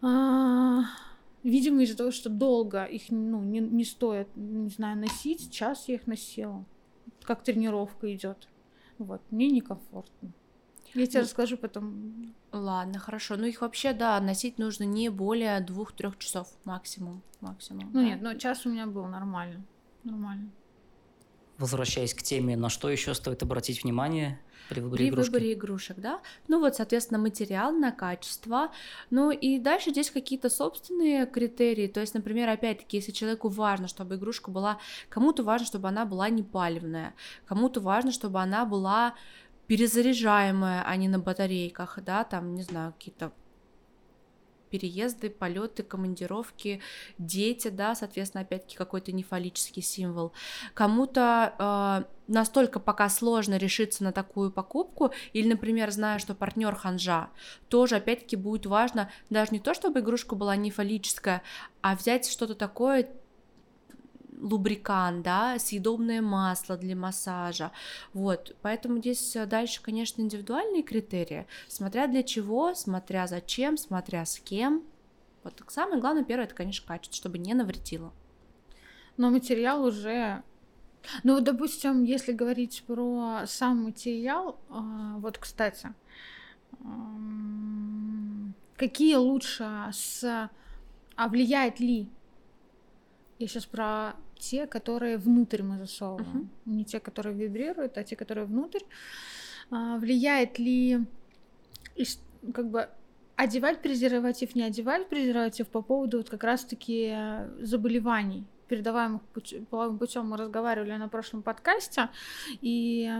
[0.00, 0.84] А,
[1.46, 5.94] Видимо, из-за того, что долго их ну, не, не стоит, не знаю, носить, час я
[5.94, 6.64] их носила.
[7.22, 8.48] Как тренировка идет.
[8.98, 10.32] Вот, мне некомфортно.
[10.92, 12.34] Я тебе ну, расскажу потом.
[12.50, 13.36] Ладно, хорошо.
[13.36, 17.22] Ну их вообще, да, носить нужно не более двух-трех часов максимум.
[17.40, 18.06] максимум ну да.
[18.06, 19.64] нет, но час у меня был нормально.
[20.02, 20.50] Нормально.
[21.58, 24.38] Возвращаясь к теме, на что еще стоит обратить внимание
[24.68, 25.30] при выборе При игрушки?
[25.30, 26.20] выборе игрушек, да.
[26.48, 28.70] Ну вот, соответственно, материал, на качество.
[29.10, 31.86] Ну и дальше здесь какие-то собственные критерии.
[31.86, 34.78] То есть, например, опять-таки, если человеку важно, чтобы игрушка была...
[35.08, 37.14] Кому-то важно, чтобы она была не палевная,
[37.46, 39.14] кому-то важно, чтобы она была
[39.66, 43.32] перезаряжаемая, а не на батарейках, да, там, не знаю, какие-то
[44.70, 46.80] переезды, полеты, командировки,
[47.18, 50.32] дети, да, соответственно, опять-таки какой-то нефалический символ.
[50.74, 57.30] Кому-то э, настолько пока сложно решиться на такую покупку, или, например, зная, что партнер ханжа,
[57.68, 61.42] тоже опять-таки будет важно даже не то, чтобы игрушка была нефалическая,
[61.80, 63.08] а взять что-то такое
[64.46, 67.72] лубрикант, да, съедобное масло для массажа,
[68.12, 74.82] вот, поэтому здесь дальше, конечно, индивидуальные критерии, смотря для чего, смотря зачем, смотря с кем,
[75.44, 78.12] вот самое главное, первое, это, конечно, качество, чтобы не навредило.
[79.16, 80.42] Но материал уже
[81.22, 85.92] ну, допустим, если говорить про сам материал, а, вот, кстати,
[88.76, 90.50] какие лучше с...
[91.16, 92.10] А влияет ли?
[93.38, 96.50] Я сейчас про те, которые внутрь мы засовываем.
[96.66, 96.72] Uh-huh.
[96.72, 98.82] Не те, которые вибрируют, а те, которые внутрь.
[99.70, 101.04] А, влияет ли
[102.52, 102.88] как бы
[103.36, 107.14] одевать презерватив, не одевать презерватив по поводу вот как раз-таки
[107.60, 109.22] заболеваний, передаваемых
[109.70, 110.28] половым путем.
[110.28, 112.08] Мы разговаривали на прошлом подкасте,
[112.60, 113.10] и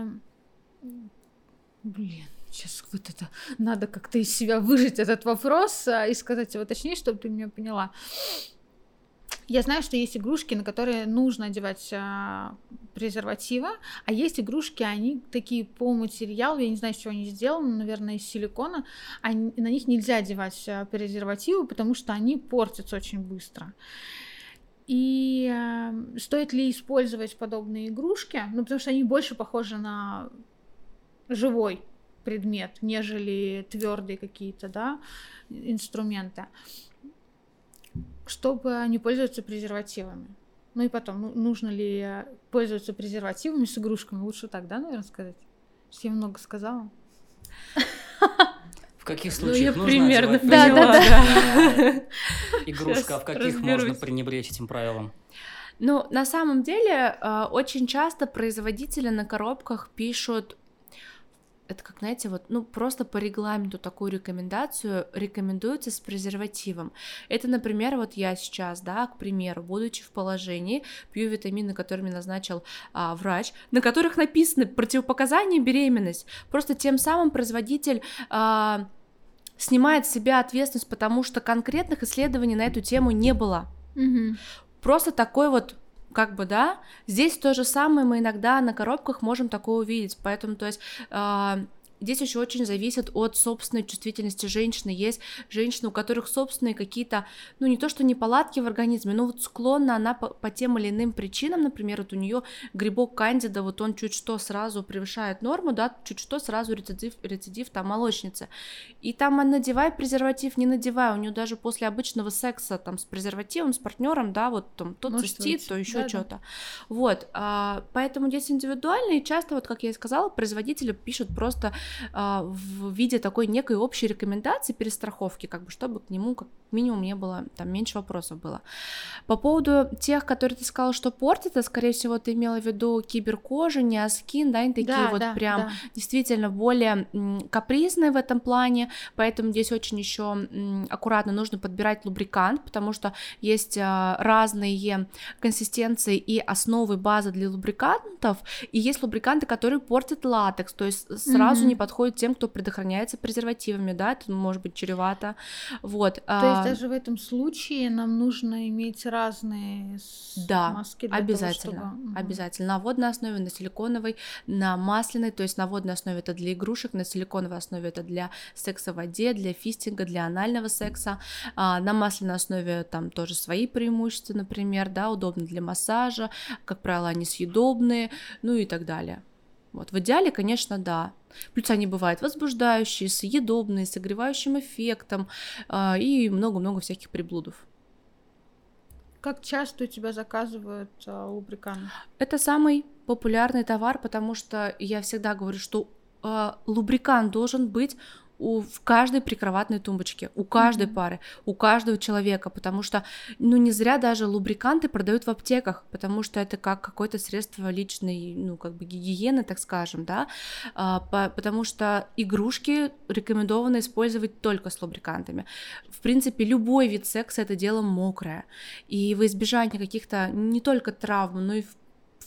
[1.83, 6.65] блин, сейчас вот это надо как-то из себя выжить этот вопрос а, и сказать его
[6.65, 7.91] точнее, чтобы ты меня поняла.
[9.47, 12.57] Я знаю, что есть игрушки, на которые нужно одевать а,
[12.93, 13.69] презервативы,
[14.05, 18.15] а есть игрушки, они такие по материалу, я не знаю, с чего они сделаны, наверное,
[18.15, 18.83] из силикона,
[19.21, 23.73] они, на них нельзя одевать а, презервативы, потому что они портятся очень быстро.
[24.87, 28.41] И э, стоит ли использовать подобные игрушки?
[28.53, 30.29] Ну, потому что они больше похожи на
[31.27, 31.81] живой
[32.23, 35.01] предмет, нежели твердые какие-то, да,
[35.49, 36.47] инструменты
[38.29, 40.27] чтобы не пользоваться презервативами.
[40.73, 44.19] Ну и потом, ну, нужно ли пользоваться презервативами с игрушками?
[44.21, 45.35] Лучше так, да, наверное, сказать?
[45.89, 46.89] Что я много сказала.
[48.97, 52.03] В каких случаях ну, я нужно примерно да, да, да.
[52.65, 53.83] игрушка, а в каких разберусь.
[53.83, 55.13] можно пренебречь этим правилом?
[55.79, 60.57] Ну, на самом деле, э, очень часто производители на коробках пишут
[61.67, 66.91] это как, знаете, вот, ну, просто по регламенту такую рекомендацию рекомендуется с презервативом.
[67.29, 72.13] Это, например, вот я сейчас, да, к примеру, будучи в положении, пью витамины, которые мне
[72.13, 76.25] назначил а, врач, на которых написаны противопоказания беременность.
[76.49, 78.89] Просто тем самым производитель а,
[79.57, 83.67] снимает с себя ответственность, потому что конкретных исследований на эту тему не было.
[83.95, 84.37] Угу.
[84.81, 85.75] Просто такой вот
[86.17, 90.55] как бы, да, здесь то же самое мы иногда на коробках можем такое увидеть, поэтому,
[90.55, 90.79] то есть,
[91.11, 91.65] э,
[91.99, 94.91] Здесь еще очень зависит от собственной чувствительности женщины.
[94.91, 97.25] Есть женщины, у которых собственные какие-то,
[97.59, 100.89] ну не то что неполадки в организме, но вот склонна она по, по тем или
[100.89, 105.71] иным причинам, например, вот у нее грибок кандида, вот он чуть что сразу превышает норму,
[105.71, 108.47] да, чуть что сразу рецидив, рецидив там молочницы.
[109.01, 113.73] И там надевай презерватив, не надевай, у нее даже после обычного секса там с презервативом,
[113.73, 115.67] с партнером, да, вот там то Может цистит, быть.
[115.67, 116.29] то еще да, что-то.
[116.29, 116.41] Да.
[116.89, 121.67] Вот, а, поэтому здесь индивидуально и часто, вот как я и сказала, производители пишут просто
[121.67, 121.73] а,
[122.13, 127.15] в виде такой некой общей рекомендации перестраховки, как бы, чтобы к нему как минимум не
[127.15, 128.61] было, там, меньше вопросов было.
[129.25, 133.01] По поводу тех, которые ты сказала, что портят, это, скорее всего, ты имела в виду
[133.01, 135.71] киберкожа, неоскин, да, они такие да, вот да, прям да.
[135.95, 137.07] действительно более
[137.49, 140.47] капризные в этом плане, поэтому здесь очень еще
[140.89, 145.07] аккуратно нужно подбирать лубрикант, потому что есть а, разные
[145.39, 148.37] консистенции и основы базы для лубрикантов,
[148.71, 151.67] и есть лубриканты, которые портят латекс, то есть сразу mm-hmm.
[151.67, 155.35] не подходит тем, кто предохраняется презервативами, да, это может быть чревато,
[155.81, 156.15] вот.
[156.15, 159.99] То а, есть даже в этом случае нам нужно иметь разные
[160.47, 162.19] да, маски для обязательно, того, чтобы...
[162.19, 162.67] обязательно.
[162.67, 164.15] На водной основе, на силиконовой,
[164.47, 168.31] на масляной, то есть на водной основе это для игрушек, на силиконовой основе это для
[168.53, 171.19] секса в воде, для фистинга, для анального секса,
[171.55, 176.29] а на масляной основе там тоже свои преимущества, например, да, удобно для массажа,
[176.65, 178.09] как правило, они съедобные,
[178.41, 179.21] ну и так далее.
[179.77, 179.91] Вот.
[179.91, 181.13] В идеале, конечно, да.
[181.53, 185.27] Плюс они бывают возбуждающие, съедобные, с согревающим эффектом
[185.69, 187.53] э, и много-много всяких приблудов.
[189.21, 191.77] Как часто у тебя заказывают э, лубрикант?
[192.17, 195.87] Это самый популярный товар, потому что я всегда говорю, что
[196.23, 197.97] э, лубрикант должен быть
[198.39, 200.93] у, в каждой прикроватной тумбочке, у каждой mm-hmm.
[200.93, 203.03] пары, у каждого человека, потому что,
[203.39, 208.35] ну, не зря даже лубриканты продают в аптеках, потому что это как какое-то средство личной,
[208.35, 210.27] ну, как бы гигиены, так скажем, да,
[210.75, 215.45] а, по, потому что игрушки рекомендовано использовать только с лубрикантами.
[215.89, 218.45] В принципе, любой вид секса это дело мокрое,
[218.87, 221.75] и во избежание каких-то не только травм, но и в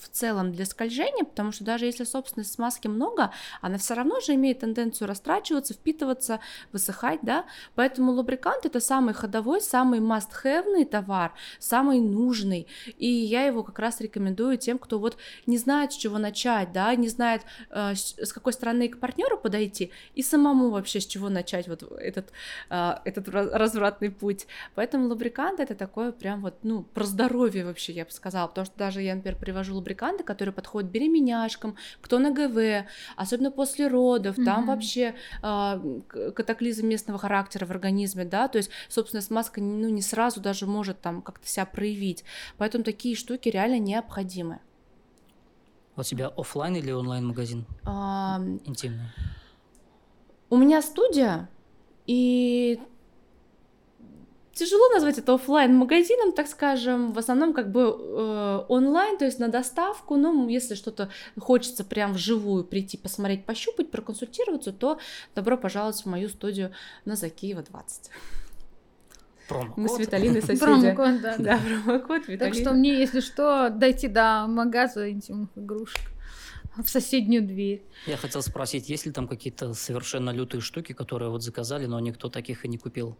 [0.00, 4.34] в целом для скольжения, потому что даже если собственной смазки много, она все равно же
[4.34, 6.40] имеет тенденцию растрачиваться, впитываться,
[6.72, 12.66] высыхать, да, поэтому лубрикант это самый ходовой, самый must-have товар, самый нужный,
[12.98, 16.94] и я его как раз рекомендую тем, кто вот не знает, с чего начать, да,
[16.94, 21.68] не знает, э, с какой стороны к партнеру подойти, и самому вообще с чего начать
[21.68, 22.32] вот этот,
[22.70, 28.04] э, этот развратный путь, поэтому лубрикант это такое прям вот, ну, про здоровье вообще, я
[28.04, 32.30] бы сказала, потому что даже я, например, привожу лубрикант лубриканты, которые подходят беременяшкам, кто на
[32.30, 34.44] ГВ, особенно после родов, mm-hmm.
[34.44, 36.00] там вообще э,
[36.34, 41.00] катаклизм местного характера в организме, да, то есть, собственно, смазка ну, не сразу даже может
[41.00, 42.24] там как-то себя проявить,
[42.56, 44.60] поэтому такие штуки реально необходимы.
[45.96, 47.66] У тебя офлайн или онлайн магазин?
[47.84, 49.06] А, Интимный.
[50.48, 51.48] У меня студия,
[52.06, 52.80] и
[54.60, 59.38] тяжело назвать это офлайн магазином, так скажем, в основном как бы э, онлайн, то есть
[59.38, 64.98] на доставку, но если что-то хочется прям вживую прийти, посмотреть, пощупать, проконсультироваться, то
[65.34, 66.72] добро пожаловать в мою студию
[67.06, 68.10] на Закиева 20.
[69.48, 69.76] Промокод.
[69.78, 70.60] Мы с Виталиной соседи.
[70.60, 71.36] Промокод, да.
[71.38, 72.38] Да, промокод Виталина.
[72.38, 76.02] Так что мне, если что, дойти до магаза интимных игрушек
[76.76, 77.82] в соседнюю дверь.
[78.06, 82.28] Я хотел спросить, есть ли там какие-то совершенно лютые штуки, которые вот заказали, но никто
[82.28, 83.16] таких и не купил?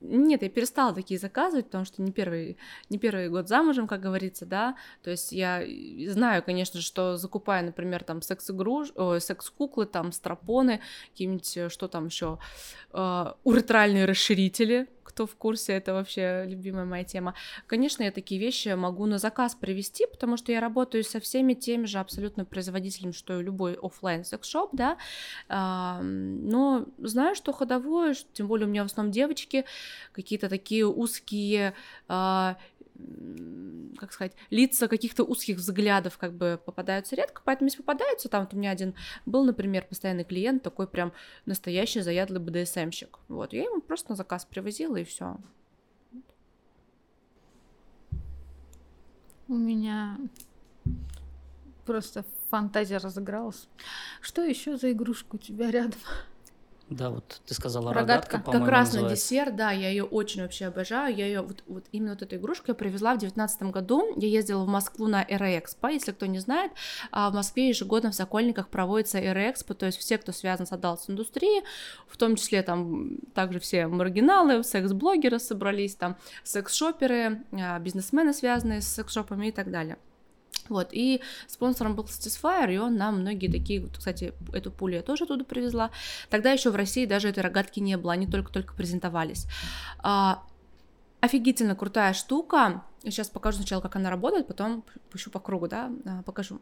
[0.00, 2.58] Нет, я перестала такие заказывать, потому что не первый,
[2.90, 4.76] не первый год замужем, как говорится, да.
[5.02, 5.62] То есть я
[6.08, 8.88] знаю, конечно, что закупая, например, там секс-игруш,
[9.20, 10.80] секс-куклы, там стропоны,
[11.10, 12.38] какие-нибудь, э, что там еще,
[12.92, 17.34] э, уретральные расширители, кто в курсе, это вообще любимая моя тема.
[17.66, 21.86] Конечно, я такие вещи могу на заказ привести, потому что я работаю со всеми теми
[21.86, 24.98] же абсолютно производителями, что и любой офлайн секс-шоп, да,
[25.48, 29.64] но знаю, что ходовое, тем более у меня в основном девочки,
[30.12, 31.74] какие-то такие узкие
[32.08, 32.56] а,
[33.96, 38.54] как сказать, лица каких-то узких взглядов как бы попадаются редко, поэтому если попадаются, там вот
[38.54, 41.12] у меня один был, например, постоянный клиент, такой прям
[41.46, 45.38] настоящий заядлый БДСМщик, вот, я ему просто на заказ привозила и все.
[49.48, 50.18] У меня
[51.84, 53.68] просто фантазия разыгралась.
[54.20, 56.00] Что еще за игрушка у тебя рядом?
[56.88, 59.10] Да, вот ты сказала рогатка, рогатка как раз называется.
[59.10, 61.14] на десерт, да, я ее очень вообще обожаю.
[61.14, 64.14] Я ее вот, вот именно вот эту игрушку я привезла в девятнадцатом году.
[64.16, 66.70] Я ездила в Москву на Эроэкспо, если кто не знает,
[67.10, 71.64] а в Москве ежегодно в Сокольниках проводится Эроэкспо, то есть все, кто связан с адалс-индустрией,
[72.06, 78.86] в том числе там также все маргиналы, секс-блогеры собрались, там секс-шоперы, а, бизнесмены, связанные с
[78.86, 79.98] секс-шопами и так далее.
[80.68, 85.24] Вот, и спонсором был Satisfyer, и он нам многие такие, кстати, эту пулю я тоже
[85.24, 85.90] оттуда привезла.
[86.30, 89.46] Тогда еще в России даже этой рогатки не было, они только-только презентовались.
[89.98, 90.42] А,
[91.20, 96.22] офигительно крутая штука, Сейчас покажу сначала, как она работает, потом пущу по кругу, да, а,
[96.22, 96.60] покажу.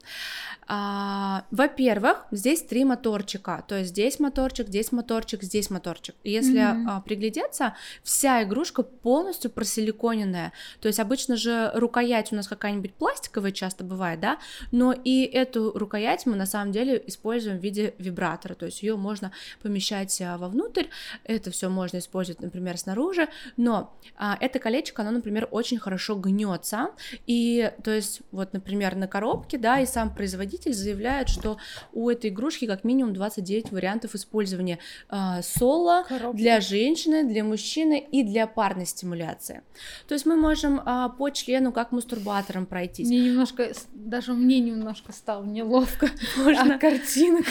[0.67, 6.15] А, во-первых, здесь три моторчика, то есть здесь моторчик, здесь моторчик, здесь моторчик.
[6.23, 7.03] Если mm-hmm.
[7.05, 13.83] приглядеться, вся игрушка полностью просиликоненная, то есть обычно же рукоять у нас какая-нибудь пластиковая часто
[13.83, 14.39] бывает, да,
[14.71, 18.97] но и эту рукоять мы на самом деле используем в виде вибратора, то есть ее
[18.97, 20.87] можно помещать а, вовнутрь,
[21.25, 26.34] это все можно использовать, например, снаружи, но а, это колечко, оно, например, очень хорошо гнется
[26.35, 26.91] гнется,
[27.27, 31.59] и, то есть, вот, например, на коробке, да, и сам производитель заявляет, что
[31.93, 34.79] у этой игрушки как минимум 29 вариантов использования
[35.11, 36.37] э, соло Коробка.
[36.37, 39.63] для женщины, для мужчины и для парной стимуляции.
[40.09, 43.09] То есть мы можем э, по члену как мастурбатором пройтись.
[43.09, 46.75] Мне немножко, даже мне немножко стало неловко Можно?
[46.75, 47.47] от картинок.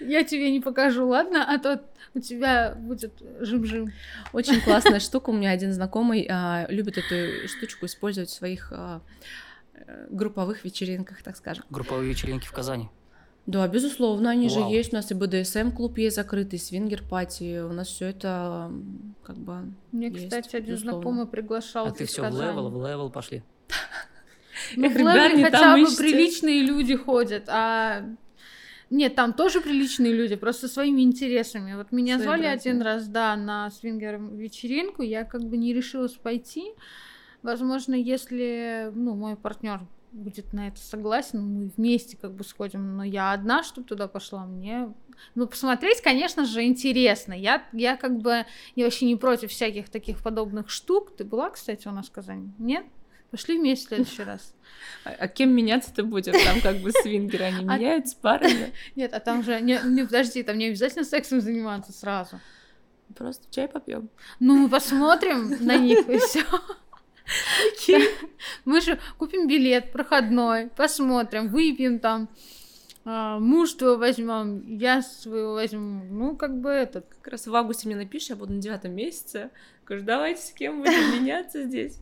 [0.00, 1.44] Я тебе не покажу, ладно?
[1.52, 1.82] А то
[2.14, 3.92] у тебя будет жим-жим.
[4.32, 5.30] Очень классная штука.
[5.30, 9.00] У меня один знакомый а, любит эту штучку использовать в своих а,
[9.74, 11.64] э, групповых вечеринках, так скажем.
[11.70, 12.88] Групповые вечеринки в Казани.
[13.46, 14.70] Да, безусловно, они Вау.
[14.70, 14.92] же есть.
[14.92, 17.60] У нас и БДСМ-клуб есть закрытый, свингер-пати.
[17.60, 18.70] У нас все это
[19.22, 19.72] как бы.
[19.92, 21.00] Мне, есть, кстати, один безусловно.
[21.00, 21.86] знакомый приглашал.
[21.86, 23.42] А ты все в левел, в Level пошли.
[24.76, 28.04] Ну, в Level хотя бы приличные люди ходят, а
[28.90, 31.74] нет, там тоже приличные люди, просто своими интересами.
[31.74, 32.70] Вот меня Свои звали братья.
[32.70, 36.72] один раз, да, на свингер вечеринку, я как бы не решилась пойти.
[37.42, 39.80] Возможно, если, ну, мой партнер
[40.12, 44.46] будет на это согласен, мы вместе как бы сходим, но я одна, чтобы туда пошла,
[44.46, 44.92] мне...
[45.34, 47.32] Ну, посмотреть, конечно же, интересно.
[47.32, 51.14] Я, я как бы, я вообще не против всяких таких подобных штук.
[51.16, 52.52] Ты была, кстати, у нас в Казани?
[52.58, 52.84] Нет?
[53.34, 54.54] Пошли вместе в следующий раз.
[55.04, 56.36] А, а кем меняться-то будет?
[56.44, 58.72] Там как бы свингеры, они а меняются парами?
[58.94, 62.38] Нет, а там же, не, не, подожди, там не обязательно сексом заниматься сразу.
[63.16, 64.08] Просто чай попьем.
[64.38, 66.44] Ну, мы посмотрим на них и все.
[68.64, 72.28] Мы же купим билет проходной, посмотрим, выпьем там.
[73.04, 76.04] А, муж твой возьмем, я своего возьму.
[76.08, 77.08] Ну, как бы этот.
[77.16, 79.50] Как раз в августе мне напишешь, я буду на девятом месяце.
[79.82, 81.98] Скажу, давайте с кем будем меняться здесь.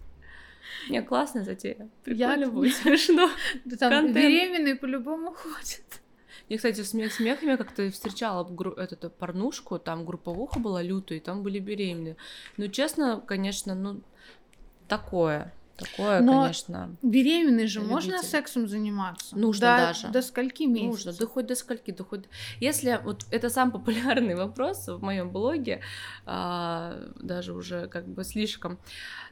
[0.89, 1.89] Не, классная затея.
[2.05, 2.51] Прикольно я...
[2.51, 3.31] будет, смешно.
[3.65, 4.17] Да там Контент.
[4.17, 6.01] беременные по-любому ходят.
[6.49, 11.21] Я, кстати, смех смехами я как-то встречала гру- эту порнушку, там групповуха была лютая, и
[11.21, 12.17] там были беременные.
[12.57, 14.03] Ну, честно, конечно, ну,
[14.89, 15.53] такое.
[15.77, 16.95] Такое, Но конечно.
[17.03, 17.95] Беременной же любитель.
[17.95, 19.37] можно сексом заниматься.
[19.37, 20.09] Нужно до, даже.
[20.09, 21.07] До скольки месяцев?
[21.07, 22.25] Нужно, да хоть до скольки, да хоть.
[22.61, 25.81] Если вот это сам популярный вопрос в моем блоге,
[26.27, 28.79] а, даже уже как бы слишком.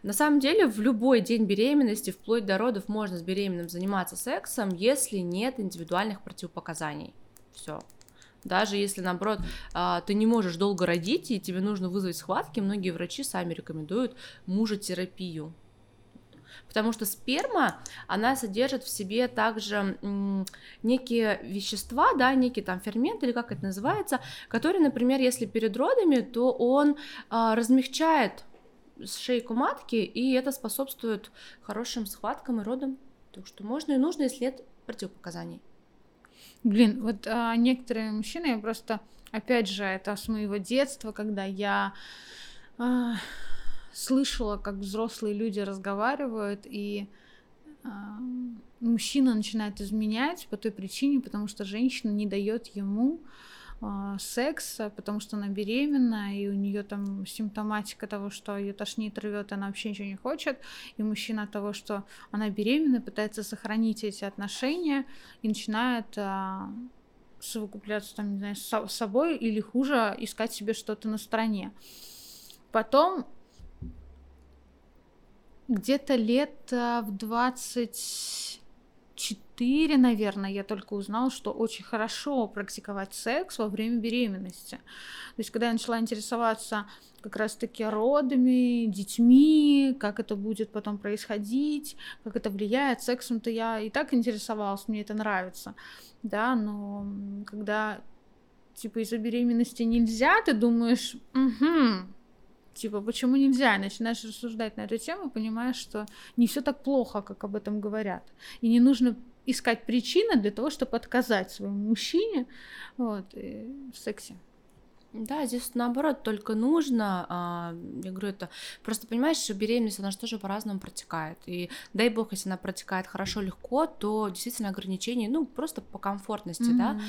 [0.03, 4.70] На самом деле в любой день беременности, вплоть до родов, можно с беременным заниматься сексом,
[4.70, 7.14] если нет индивидуальных противопоказаний.
[7.53, 7.80] Все.
[8.45, 9.41] Даже если, наоборот,
[9.74, 14.16] а, ты не можешь долго родить, и тебе нужно вызвать схватки, многие врачи сами рекомендуют
[14.47, 15.53] мужетерапию.
[16.68, 19.98] Потому что сперма, она содержит в себе также
[20.82, 26.20] некие вещества, да, некий там фермент, или как это называется, который, например, если перед родами,
[26.20, 26.96] то он
[27.28, 28.44] а, размягчает
[29.06, 31.30] шейку матки, и это способствует
[31.62, 32.98] хорошим схваткам и родам.
[33.32, 35.61] Так что можно и нужно, если нет противопоказаний.
[36.62, 39.00] Блин, вот а, некоторые мужчины, я просто,
[39.30, 41.94] опять же, это с моего детства, когда я
[42.76, 43.14] а,
[43.93, 47.09] слышала, как взрослые люди разговаривают, и
[47.82, 48.18] а,
[48.80, 53.20] мужчина начинает изменять по той причине, потому что женщина не дает ему
[53.80, 59.18] а, секса, потому что она беременна, и у нее там симптоматика того, что ее тошнит,
[59.18, 60.59] рвет, она вообще ничего не хочет,
[60.97, 65.07] и мужчина от того, что она беременна, пытается сохранить эти отношения
[65.43, 66.70] и начинает а,
[67.41, 71.72] совокупляться там, не знаю, с собой или хуже, искать себе что-то на стороне.
[72.72, 73.26] Потом
[75.70, 78.60] где-то лет а, в 20
[79.14, 84.76] 4, наверное, я только узнала, что очень хорошо практиковать секс во время беременности.
[84.76, 86.86] То есть, когда я начала интересоваться
[87.20, 93.90] как раз-таки родами, детьми, как это будет потом происходить, как это влияет, сексом-то я и
[93.90, 95.74] так интересовалась, мне это нравится,
[96.22, 97.06] да, но
[97.44, 98.00] когда
[98.72, 102.08] типа из-за беременности нельзя, ты думаешь, угу,
[102.81, 103.76] типа, почему нельзя?
[103.76, 106.07] И начинаешь рассуждать на эту тему, понимаешь, что
[106.37, 108.24] не все так плохо, как об этом говорят.
[108.61, 109.16] И не нужно
[109.47, 112.47] искать причины для того, чтобы отказать своему мужчине
[112.97, 114.37] вот, в сексе.
[115.12, 117.74] Да, здесь наоборот только нужно, а,
[118.05, 118.49] я говорю, это
[118.85, 123.09] просто понимаешь, что беременность, она же тоже по-разному протекает, и дай бог, если она протекает
[123.09, 126.78] хорошо, легко, то действительно ограничения, ну, просто по комфортности, mm-hmm.
[126.78, 127.01] да,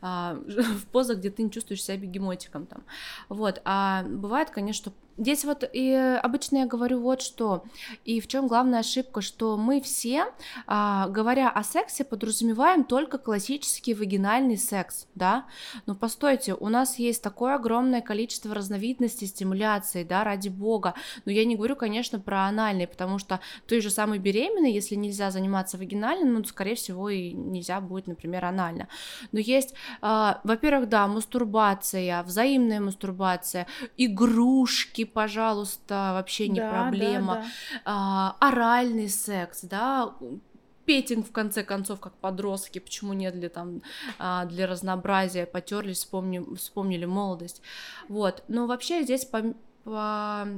[0.00, 2.82] а, в позах, где ты не чувствуешь себя бегемотиком там,
[3.28, 7.64] вот, а бывает, конечно, Здесь вот и обычно я говорю вот что,
[8.04, 10.26] и в чем главная ошибка, что мы все,
[10.66, 15.44] а, говоря о сексе, подразумеваем только классический вагинальный секс, да,
[15.84, 20.94] но постойте, у нас есть такое огромное количество разновидностей стимуляции, да, ради бога,
[21.26, 25.30] но я не говорю, конечно, про анальный, потому что той же самой беременной, если нельзя
[25.30, 28.88] заниматься вагинальным, ну, скорее всего, и нельзя будет, например, анально,
[29.32, 33.66] но есть, а, во-первых, да, мастурбация, взаимная мастурбация,
[33.98, 37.34] игрушки, пожалуйста, вообще не да, проблема.
[37.34, 37.50] Да, да.
[37.84, 40.14] А, оральный секс, да,
[40.84, 43.82] петинг в конце концов, как подростки, почему нет для там
[44.18, 47.62] а, для разнообразия, потерлись, вспомни, вспомнили молодость,
[48.08, 48.42] вот.
[48.48, 50.48] Но вообще здесь по, по,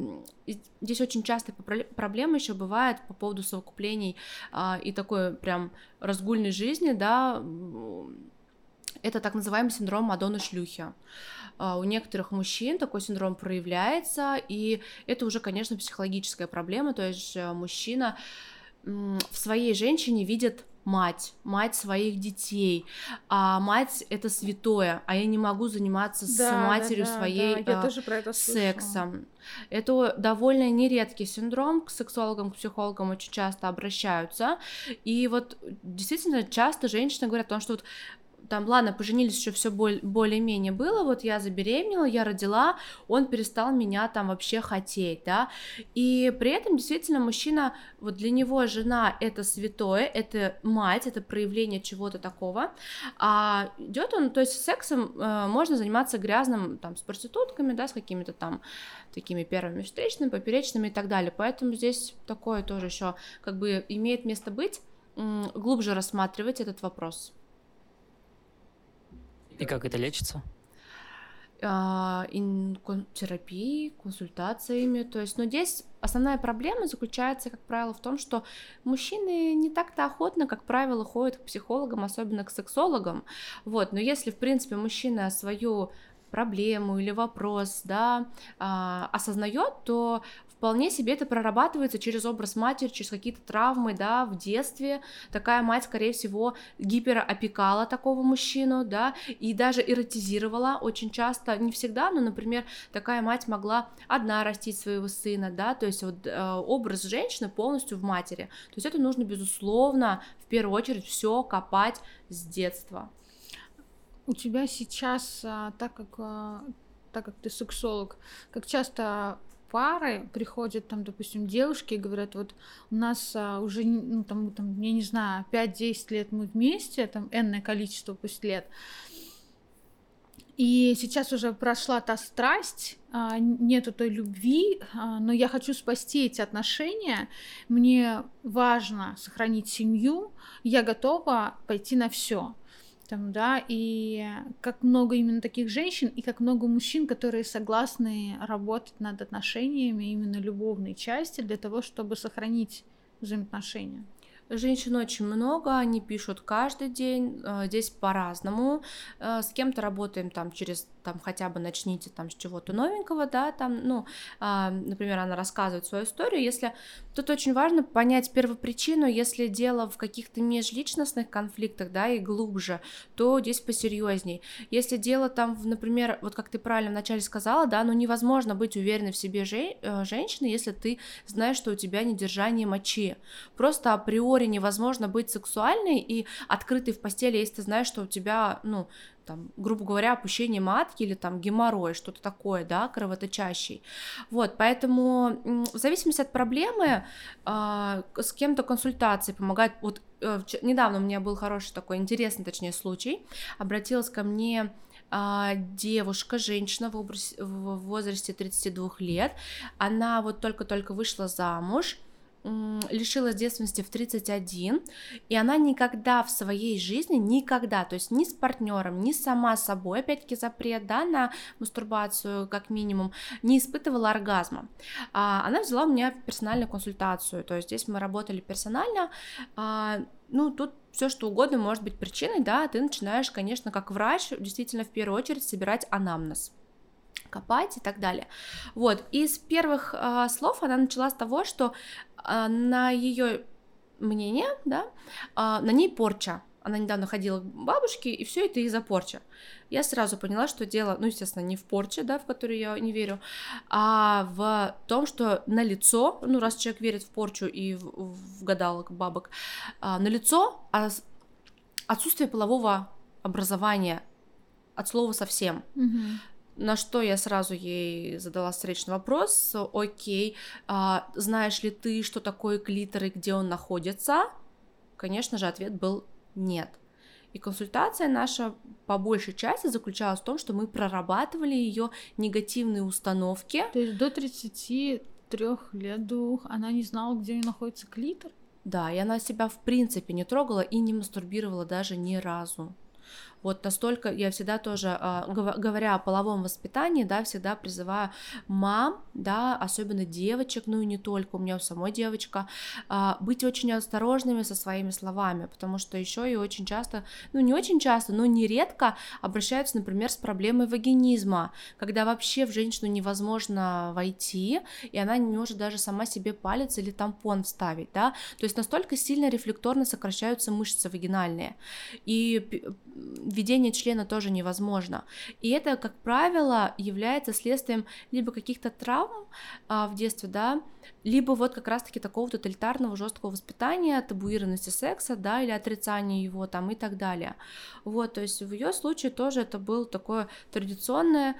[0.80, 1.52] здесь очень часто
[1.96, 4.16] проблема еще бывает по поводу совокуплений
[4.52, 5.70] а, и такой прям
[6.00, 7.42] разгульной жизни, да,
[9.02, 10.80] это так называемый синдром Мадонны шлюхи.
[10.82, 10.94] А,
[11.58, 18.16] у некоторых мужчин такой синдром проявляется, и это уже, конечно, психологическая проблема, то есть мужчина
[18.84, 22.84] в своей женщине видит мать, мать своих детей,
[23.28, 27.62] а мать это святое, а я не могу заниматься да, с матерью да, да, своей
[27.62, 27.72] да.
[27.72, 29.26] Я а, тоже про это сексом.
[29.70, 34.58] Это довольно нередкий синдром, к сексологам, к психологам очень часто обращаются,
[35.04, 37.84] и вот действительно часто женщины говорят о том, что вот
[38.48, 42.76] там, ладно, поженились, еще все более-менее было, вот я забеременела, я родила,
[43.08, 45.48] он перестал меня там вообще хотеть, да,
[45.94, 51.80] и при этом действительно мужчина, вот для него жена это святое, это мать, это проявление
[51.80, 52.72] чего-то такого,
[53.18, 57.92] а идет он, то есть сексом э, можно заниматься грязным, там, с проститутками, да, с
[57.92, 58.60] какими-то там
[59.14, 64.24] такими первыми встречными, поперечными и так далее, поэтому здесь такое тоже еще как бы имеет
[64.24, 64.80] место быть,
[65.16, 67.32] глубже рассматривать этот вопрос.
[69.62, 70.42] И как это лечится?
[71.62, 72.26] А,
[73.14, 75.04] терапией, консультациями.
[75.04, 78.42] То есть, но здесь основная проблема заключается, как правило, в том, что
[78.82, 83.22] мужчины не так-то охотно, как правило, ходят к психологам, особенно к сексологам.
[83.64, 85.92] Вот, но если, в принципе, мужчина свою
[86.32, 88.26] проблему или вопрос, да,
[88.58, 90.24] а, осознает, то
[90.62, 95.00] вполне себе это прорабатывается через образ матери, через какие-то травмы, да, в детстве.
[95.32, 102.12] Такая мать, скорее всего, гиперопекала такого мужчину, да, и даже эротизировала очень часто, не всегда,
[102.12, 107.02] но, например, такая мать могла одна растить своего сына, да, то есть вот э, образ
[107.02, 108.44] женщины полностью в матери.
[108.68, 113.10] То есть это нужно, безусловно, в первую очередь все копать с детства.
[114.28, 116.62] У тебя сейчас, а, так как а,
[117.10, 118.16] так как ты сексолог,
[118.52, 119.38] как часто
[119.72, 122.54] пары приходят там, допустим, девушки и говорят, вот
[122.90, 127.30] у нас а, уже, ну, там, там, я не знаю, 5-10 лет мы вместе, там,
[127.32, 128.66] энное количество пусть лет,
[130.58, 136.26] и сейчас уже прошла та страсть, а, нету той любви, а, но я хочу спасти
[136.26, 137.28] эти отношения,
[137.68, 140.32] мне важно сохранить семью,
[140.64, 142.54] я готова пойти на все
[143.12, 144.26] там, да, и
[144.62, 150.38] как много именно таких женщин, и как много мужчин, которые согласны работать над отношениями именно
[150.38, 152.86] любовной части для того, чтобы сохранить
[153.20, 154.06] взаимоотношения.
[154.48, 158.82] Женщин очень много, они пишут каждый день, э, здесь по-разному.
[159.18, 163.52] Э, с кем-то работаем там через там хотя бы начните там с чего-то новенького, да,
[163.52, 164.06] там, ну,
[164.40, 166.72] а, например, она рассказывает свою историю, если
[167.14, 172.80] тут очень важно понять первопричину, если дело в каких-то межличностных конфликтах, да, и глубже,
[173.14, 174.42] то здесь посерьезней.
[174.70, 179.12] Если дело там, например, вот как ты правильно вначале сказала, да, ну невозможно быть уверенной
[179.12, 183.16] в себе же, э, женщины, если ты знаешь, что у тебя недержание мочи.
[183.56, 188.60] Просто априори невозможно быть сексуальной и открытой в постели, если ты знаешь, что у тебя,
[188.62, 188.88] ну,
[189.24, 193.82] там, грубо говоря, опущение матки или там геморрой, что-то такое, да, кровоточащий.
[194.30, 197.04] Вот, поэтому в зависимости от проблемы
[197.44, 199.72] э, с кем-то консультации помогает.
[199.80, 203.24] Вот э, недавно у меня был хороший такой интересный, точнее, случай.
[203.58, 204.72] Обратилась ко мне
[205.14, 209.32] а, девушка, женщина в, образ, в возрасте 32 лет.
[209.76, 211.98] Она вот только-только вышла замуж
[212.44, 214.82] лишилась девственности в 31,
[215.28, 220.00] и она никогда в своей жизни, никогда, то есть ни с партнером, ни сама собой,
[220.00, 223.12] опять-таки запрет, да, на мастурбацию как минимум,
[223.42, 224.68] не испытывала оргазма.
[225.12, 229.10] А, она взяла у меня персональную консультацию, то есть здесь мы работали персонально,
[229.56, 234.30] а, ну, тут все что угодно может быть причиной, да, ты начинаешь, конечно, как врач,
[234.38, 236.52] действительно, в первую очередь собирать анамнез
[237.32, 238.28] копать и так далее.
[238.74, 241.72] Вот, из первых э, слов она начала с того, что
[242.24, 243.44] на ее
[244.02, 244.86] мнение, да, э,
[245.36, 246.42] на ней порча.
[246.64, 249.20] Она недавно ходила к бабушке, и все это из-за порчи.
[249.68, 252.92] Я сразу поняла, что дело, ну, естественно, не в порче, да, в которую я не
[252.92, 253.20] верю,
[253.68, 258.44] а в том, что на лицо, ну, раз человек верит в порчу и в, в
[258.44, 259.30] гадалок, бабок,
[259.80, 260.88] а, на лицо а,
[261.88, 262.92] отсутствие полового
[263.22, 264.02] образования
[264.76, 265.64] от слова совсем.
[265.74, 266.16] Mm-hmm.
[266.56, 270.36] На что я сразу ей задала встречный вопрос, окей,
[270.66, 274.26] а, знаешь ли ты, что такое клитор и где он находится?
[274.96, 276.68] Конечно же, ответ был нет.
[277.32, 278.54] И консультация наша
[278.86, 283.64] по большей части заключалась в том, что мы прорабатывали ее негативные установки.
[283.72, 285.00] То есть до 33
[285.72, 288.30] лет двух она не знала, где находится клитор?
[288.64, 292.74] Да, и она себя в принципе не трогала и не мастурбировала даже ни разу.
[293.42, 298.10] Вот настолько я всегда тоже, а, говоря о половом воспитании, да, всегда призываю
[298.46, 302.48] мам, да, особенно девочек, ну и не только, у меня у самой девочка,
[302.88, 307.52] а, быть очень осторожными со своими словами, потому что еще и очень часто, ну не
[307.52, 314.60] очень часто, но нередко обращаются, например, с проблемой вагинизма, когда вообще в женщину невозможно войти,
[314.92, 318.96] и она не может даже сама себе палец или тампон вставить, да, то есть настолько
[318.96, 321.56] сильно рефлекторно сокращаются мышцы вагинальные,
[322.06, 322.62] и
[323.32, 325.04] введение члена тоже невозможно.
[325.40, 329.26] И это, как правило, является следствием либо каких-то травм
[329.68, 330.62] а, в детстве, да,
[331.04, 336.70] либо вот как раз-таки такого тоталитарного жесткого воспитания, табуированности секса, да, или отрицания его там
[336.70, 337.36] и так далее.
[337.84, 341.36] Вот, то есть в ее случае тоже это было такое традиционное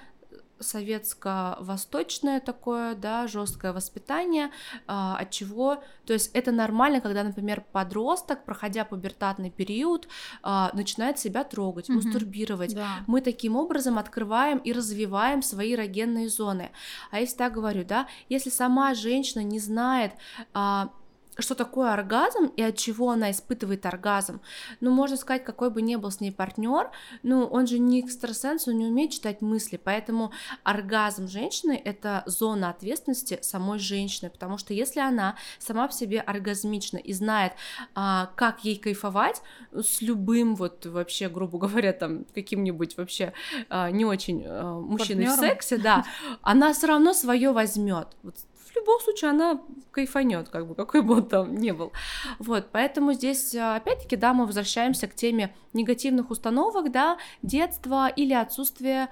[0.62, 4.50] советско-восточное такое, да, жесткое воспитание,
[4.86, 10.08] а, от чего, то есть это нормально, когда, например, подросток, проходя пубертатный период,
[10.42, 11.94] а, начинает себя трогать, mm-hmm.
[11.94, 12.74] мастурбировать.
[12.74, 12.88] Да.
[13.06, 16.70] Мы таким образом открываем и развиваем свои эрогенные зоны.
[17.10, 20.12] А если так говорю, да, если сама женщина не знает
[20.54, 20.90] а,
[21.38, 24.40] что такое оргазм и от чего она испытывает оргазм.
[24.80, 26.90] Ну, можно сказать, какой бы ни был с ней партнер,
[27.22, 32.70] ну, он же не экстрасенс, он не умеет читать мысли, поэтому оргазм женщины— это зона
[32.70, 37.52] ответственности самой женщины, потому что если она сама в себе оргазмична и знает,
[37.94, 43.32] а, как ей кайфовать с любым вот вообще, грубо говоря, там, каким-нибудь вообще
[43.68, 45.36] а, не очень а, мужчиной Партнером.
[45.36, 46.04] в сексе, да,
[46.42, 48.08] она все равно свое возьмет.
[48.22, 48.36] Вот
[48.72, 49.60] в любом случае она
[49.90, 51.92] кайфанет, как бы, какой бы он там ни был.
[52.38, 58.32] Вот, поэтому здесь, а, опять-таки, да, мы возвращаемся к теме негативных установок, да, детства или
[58.32, 59.08] отсутствия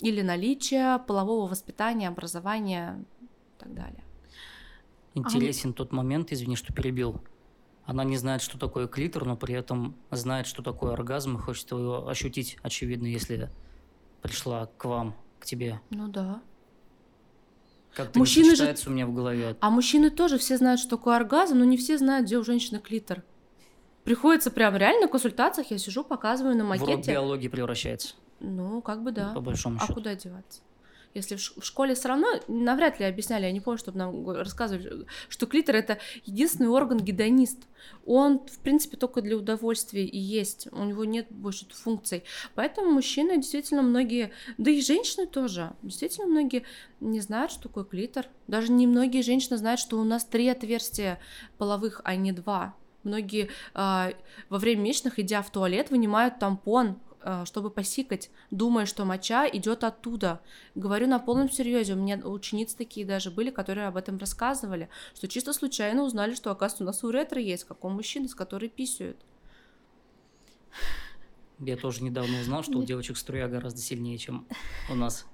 [0.00, 4.04] или наличия полового воспитания, образования и так далее.
[5.14, 5.72] Интересен а...
[5.72, 7.20] тот момент, извини, что перебил.
[7.84, 11.70] Она не знает, что такое клитор, но при этом знает, что такое оргазм и хочет
[11.70, 13.50] его ощутить, очевидно, если
[14.20, 15.80] пришла к вам, к тебе.
[15.90, 16.42] Ну да.
[17.98, 18.76] Как-то мужчины же...
[18.86, 19.56] у меня в голове.
[19.58, 22.78] А мужчины тоже все знают, что такое оргазм, но не все знают, где у женщины
[22.78, 23.24] клитор.
[24.04, 26.86] Приходится прям реально на консультациях, я сижу, показываю на макете.
[26.86, 28.14] В урок биологии превращается.
[28.38, 29.32] Ну, как бы да.
[29.34, 29.92] По большому а счету.
[29.92, 30.60] А куда деваться?
[31.14, 35.46] Если в школе все равно навряд ли объясняли, я не помню, чтобы нам рассказывали, что
[35.46, 37.58] клитор это единственный орган гедонист.
[38.04, 40.68] Он, в принципе, только для удовольствия и есть.
[40.72, 42.24] У него нет больше функций.
[42.54, 46.64] Поэтому мужчины действительно многие, да и женщины тоже, действительно многие
[47.00, 48.26] не знают, что такое клитор.
[48.46, 51.18] Даже не многие женщины знают, что у нас три отверстия
[51.56, 52.74] половых, а не два.
[53.04, 54.12] Многие э,
[54.48, 56.98] во время месячных, идя в туалет, вынимают тампон,
[57.44, 60.40] чтобы посикать, думая, что моча идет оттуда.
[60.74, 61.94] Говорю на полном серьезе.
[61.94, 66.50] У меня ученицы такие даже были, которые об этом рассказывали, что чисто случайно узнали, что,
[66.50, 69.18] оказывается, у нас у ретро есть, как у мужчины, с которой писают.
[71.60, 74.46] Я тоже недавно узнал, что у девочек струя гораздо сильнее, чем
[74.90, 75.26] у нас.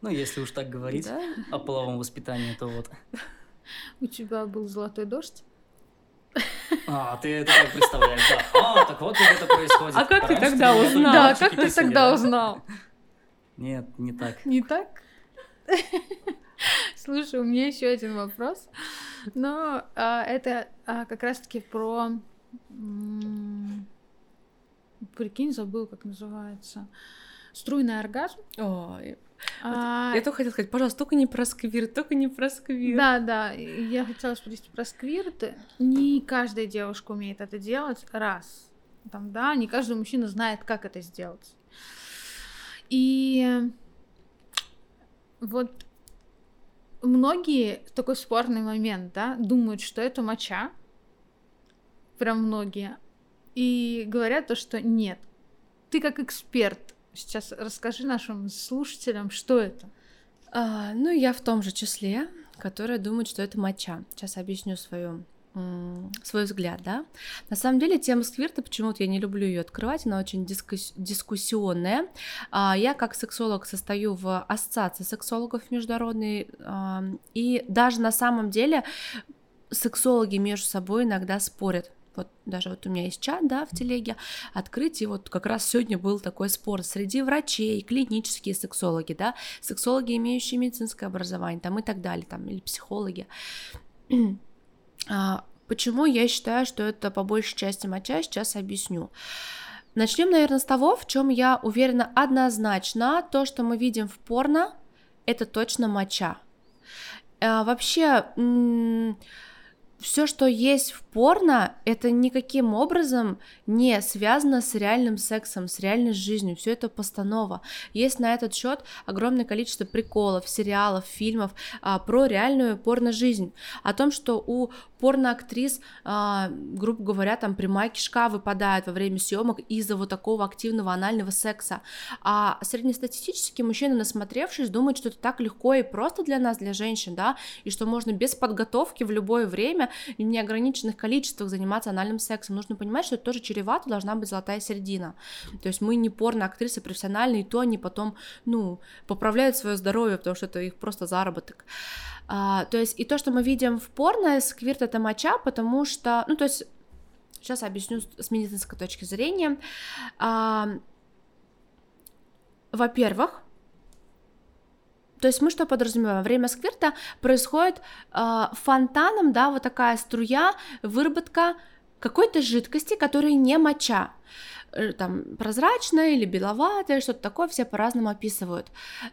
[0.00, 1.22] Ну, если уж так говорить да?
[1.52, 2.90] о половом воспитании, то вот.
[4.00, 5.44] У тебя был золотой дождь?
[6.94, 8.60] А, ты это так представляешь, да.
[8.60, 9.96] А, так вот как это происходит.
[9.96, 11.12] А как ты тогда узнал?
[11.12, 12.62] Да, как ты тогда узнал?
[13.56, 14.44] Нет, не так.
[14.44, 15.02] Не так?
[16.96, 18.68] Слушай, у меня еще один вопрос.
[19.34, 22.10] Но а, это а, как раз-таки про...
[25.16, 26.86] Прикинь, забыл, как называется.
[27.52, 28.38] Струйный оргазм.
[28.56, 29.18] Ой.
[29.62, 30.12] А...
[30.14, 32.96] Я только хотела сказать, пожалуйста, только не про сквирт, только не про сквирт.
[32.96, 35.54] Да, да, я хотела спросить про сквирт.
[35.78, 38.70] Не каждая девушка умеет это делать, раз.
[39.10, 41.56] Там, да, не каждый мужчина знает, как это сделать.
[42.88, 43.70] И
[45.40, 45.86] вот
[47.02, 50.70] многие, такой спорный момент, да, думают, что это моча,
[52.18, 52.96] прям многие,
[53.54, 55.18] и говорят то, что нет.
[55.90, 59.88] Ты как эксперт, Сейчас расскажи нашим слушателям, что это.
[60.50, 64.02] А, ну, я в том же числе, которая думает, что это моча.
[64.14, 65.24] Сейчас объясню свою
[66.22, 67.04] свой взгляд, да.
[67.50, 72.06] На самом деле тема сквирта, почему-то я не люблю ее открывать, она очень дискус- дискуссионная.
[72.50, 77.04] А, я как сексолог состою в ассоциации сексологов международной, а,
[77.34, 78.82] и даже на самом деле
[79.68, 84.16] сексологи между собой иногда спорят вот даже вот у меня есть чат, да, в телеге,
[84.52, 90.16] открыть, и вот как раз сегодня был такой спор среди врачей, клинические сексологи, да, сексологи,
[90.16, 93.26] имеющие медицинское образование, там и так далее, там, или психологи.
[95.08, 99.10] а, почему я считаю, что это по большей части моча, сейчас объясню.
[99.94, 104.74] Начнем, наверное, с того, в чем я уверена однозначно, то, что мы видим в порно,
[105.26, 106.38] это точно моча.
[107.40, 108.24] А, вообще,
[109.98, 116.12] все, что есть в порно, это никаким образом не связано с реальным сексом, с реальной
[116.12, 116.56] жизнью.
[116.56, 117.60] Все это постанова.
[117.92, 121.52] Есть на этот счет огромное количество приколов, сериалов, фильмов
[121.82, 123.52] а, про реальную порно-жизнь.
[123.82, 124.70] О том, что у
[125.02, 130.92] порно-актрис, а, грубо говоря, там прямая кишка выпадает во время съемок из-за вот такого активного
[130.92, 131.82] анального секса.
[132.22, 137.16] А среднестатистический мужчина, насмотревшись, думает, что это так легко и просто для нас, для женщин,
[137.16, 142.56] да, и что можно без подготовки в любое время и неограниченных количествах заниматься анальным сексом.
[142.56, 145.14] Нужно понимать, что это тоже чревато, должна быть золотая середина.
[145.62, 150.36] То есть мы не порно-актрисы профессиональные, и то они потом, ну, поправляют свое здоровье, потому
[150.36, 151.64] что это их просто заработок.
[152.28, 156.24] А, то есть и то, что мы видим в порно, сквирт это моча, потому что,
[156.28, 156.64] ну, то есть
[157.42, 159.56] Сейчас объясню с медицинской точки зрения.
[160.20, 160.68] А,
[162.70, 163.42] во-первых,
[165.22, 166.24] то есть мы что подразумеваем?
[166.24, 167.80] Время сквирта происходит
[168.12, 170.52] э, фонтаном, да, вот такая струя,
[170.82, 171.54] выработка
[172.00, 174.10] какой-то жидкости, которая не моча
[174.72, 178.66] э, там прозрачная или беловатая, что-то такое, все по-разному описывают.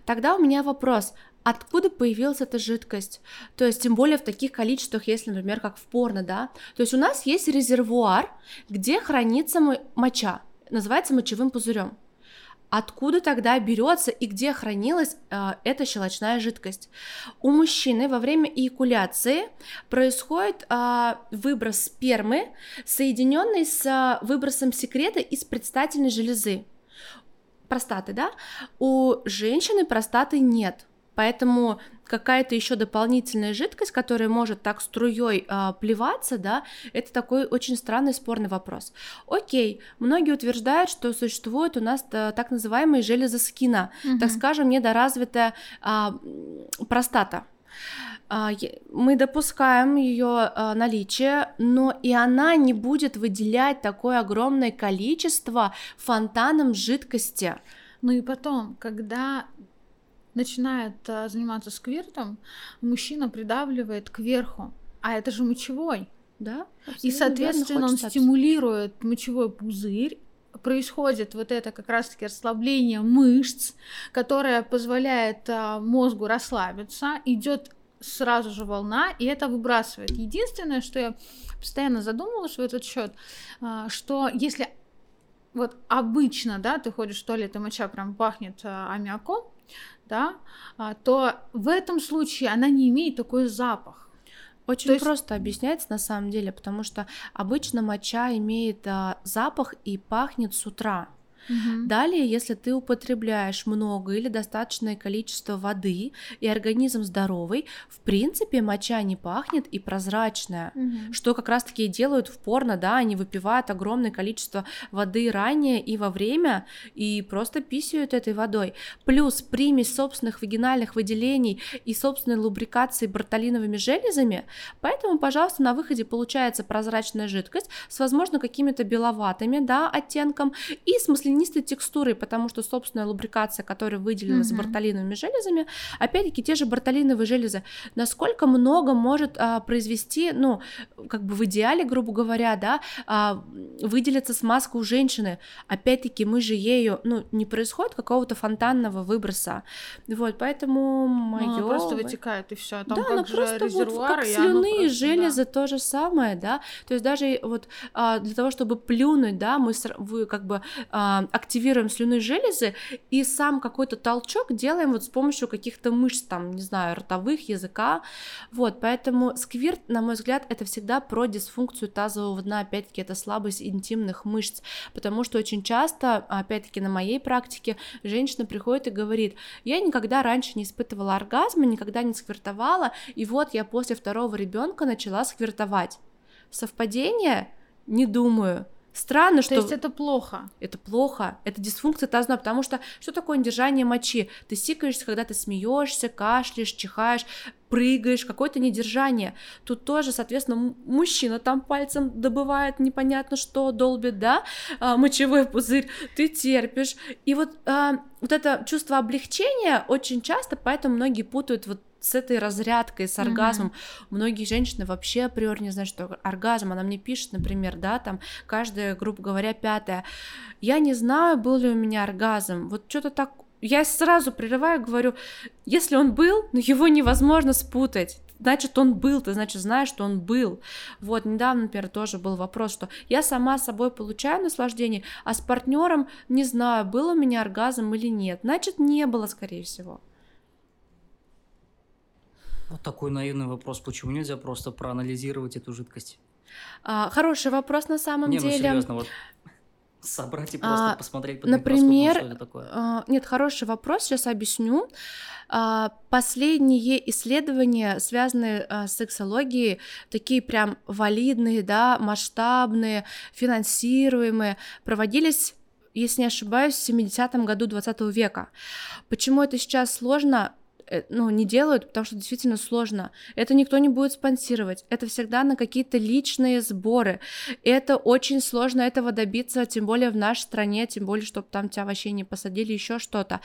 [0.05, 3.21] Тогда у меня вопрос, откуда появилась эта жидкость?
[3.55, 6.49] То есть, тем более в таких количествах, если, например, как в порно, да?
[6.75, 8.31] То есть у нас есть резервуар,
[8.67, 9.59] где хранится
[9.93, 10.41] моча,
[10.71, 11.95] называется мочевым пузырем.
[12.69, 16.89] Откуда тогда берется и где хранилась э, эта щелочная жидкость?
[17.41, 19.49] У мужчины во время эякуляции
[19.89, 22.49] происходит э, выброс спермы,
[22.85, 26.65] соединенный с э, выбросом секрета из предстательной железы.
[27.67, 28.31] Простаты, да?
[28.77, 30.85] У женщины простаты нет.
[31.19, 36.63] Поэтому какая-то еще дополнительная жидкость, которая может так струей э, плеваться, да,
[36.93, 38.93] это такой очень странный спорный вопрос.
[39.27, 44.17] Окей, многие утверждают, что существует у нас э, так называемые железы скина, угу.
[44.17, 46.11] так скажем, недоразвитая э,
[46.87, 47.43] простата
[48.91, 57.55] мы допускаем ее наличие, но и она не будет выделять такое огромное количество фонтаном жидкости.
[58.01, 59.45] Ну и потом, когда
[60.33, 62.37] начинает а, заниматься сквиртом,
[62.81, 66.09] мужчина придавливает кверху, а это же мочевой.
[66.39, 66.67] Да.
[67.01, 70.17] И, соответственно, он стимулирует мочевой пузырь,
[70.63, 73.73] происходит вот это как раз-таки расслабление мышц,
[74.11, 80.11] которое позволяет а, мозгу расслабиться, идет сразу же волна, и это выбрасывает.
[80.11, 81.15] Единственное, что я
[81.59, 83.13] постоянно задумывалась в этот счет,
[83.61, 84.69] а, что если
[85.53, 89.45] вот обычно, да, ты ходишь в туалет, и моча прям пахнет аммиаком,
[90.07, 90.35] да,
[90.77, 94.09] а, то в этом случае она не имеет такой запах.
[94.67, 95.03] Очень есть...
[95.03, 100.65] просто объясняется на самом деле, потому что обычно моча имеет а, запах и пахнет с
[100.65, 101.09] утра.
[101.49, 101.87] Угу.
[101.87, 109.01] Далее, если ты употребляешь много или достаточное количество воды, и организм здоровый, в принципе, моча
[109.01, 111.13] не пахнет и прозрачная, угу.
[111.13, 115.97] что как раз-таки и делают в порно, да, они выпивают огромное количество воды ранее и
[115.97, 118.73] во время, и просто писают этой водой.
[119.05, 124.45] Плюс примесь собственных вагинальных выделений и собственной лубрикации бартолиновыми железами,
[124.81, 130.53] поэтому, пожалуйста, на выходе получается прозрачная жидкость с, возможно, какими-то беловатыми, да, оттенком,
[130.85, 131.07] и с
[131.39, 134.43] маслянистой текстурой, потому что собственная лубрикация, которая выделена mm-hmm.
[134.43, 135.65] с бартолиновыми железами,
[135.99, 137.63] опять-таки те же бартолиновые железы,
[137.95, 140.61] насколько много может а, произвести, ну,
[141.09, 143.43] как бы в идеале, грубо говоря, да, а,
[143.81, 149.63] выделиться смазка у женщины, опять-таки мы же ею, ну, не происходит какого-то фонтанного выброса,
[150.07, 151.59] вот, поэтому мое...
[151.59, 154.89] Ну, просто вытекает и все, там да, как же просто резервуар, вот, как слюны, просто,
[154.89, 155.51] железы, да.
[155.51, 159.73] то же самое, да, то есть даже вот а, для того, чтобы плюнуть, да, мы
[159.97, 160.61] вы как бы
[160.91, 162.75] а, активируем слюнные железы
[163.09, 168.01] и сам какой-то толчок делаем вот с помощью каких-то мышц, там, не знаю, ротовых, языка,
[168.51, 173.61] вот, поэтому сквирт, на мой взгляд, это всегда про дисфункцию тазового дна, опять-таки, это слабость
[173.61, 174.61] интимных мышц,
[174.93, 180.53] потому что очень часто, опять-таки, на моей практике женщина приходит и говорит, я никогда раньше
[180.55, 185.99] не испытывала оргазма, никогда не сквиртовала, и вот я после второго ребенка начала сквиртовать.
[186.49, 187.49] Совпадение?
[187.87, 188.65] Не думаю.
[188.93, 189.55] Странно, что...
[189.55, 190.49] То есть это плохо?
[190.59, 194.29] Это плохо, это дисфункция таза, потому что что такое держание мочи?
[194.47, 197.25] Ты сикаешься, когда ты смеешься, кашляешь, чихаешь,
[197.69, 199.35] прыгаешь, какое-то недержание.
[199.63, 204.43] Тут тоже, соответственно, мужчина там пальцем добывает непонятно что, долбит, да,
[204.79, 206.95] а, мочевой пузырь, ты терпишь.
[207.25, 212.39] И вот, а, вот это чувство облегчения очень часто, поэтому многие путают вот с этой
[212.39, 213.67] разрядкой, с оргазмом.
[213.67, 214.05] Mm-hmm.
[214.09, 216.71] Многие женщины вообще априори не знают, что оргазм.
[216.71, 220.05] Она мне пишет, например, да, там каждая, грубо говоря, пятая.
[220.61, 222.69] Я не знаю, был ли у меня оргазм.
[222.69, 223.31] Вот что-то так
[223.61, 225.15] я сразу прерываю, говорю,
[225.65, 228.21] если он был, ну его невозможно спутать.
[228.39, 230.61] Значит, он был, ты, значит, знаешь, что он был.
[231.01, 236.07] Вот, недавно, например, тоже был вопрос, что я сама собой получаю наслаждение, а с партнером
[236.29, 238.39] не знаю, был у меня оргазм или нет.
[238.43, 239.99] Значит, не было, скорее всего.
[242.69, 243.81] Вот такой наивный вопрос.
[243.81, 246.17] Почему нельзя просто проанализировать эту жидкость?
[246.83, 248.51] А, хороший вопрос на самом не, деле.
[248.51, 249.07] Ну, серьезно, вот
[250.01, 252.67] Собрать и просто а, посмотреть под Например, что это такое?
[252.71, 254.87] А, нет, хороший вопрос, сейчас объясню.
[255.49, 259.79] А, последние исследования, связанные а, с сексологией,
[260.09, 265.55] такие прям валидные, да, масштабные, финансируемые, проводились
[265.95, 268.49] если не ошибаюсь, в 70-м году 20 века.
[269.09, 270.53] Почему это сейчас сложно?
[270.89, 273.11] Э, ну, не делают, потому что действительно сложно.
[273.35, 274.85] Это никто не будет спонсировать.
[274.89, 277.19] Это всегда на какие-то личные сборы.
[277.63, 281.85] Это очень сложно этого добиться, тем более в нашей стране, тем более, чтобы там тебя
[281.85, 283.41] вообще не посадили, еще что-то.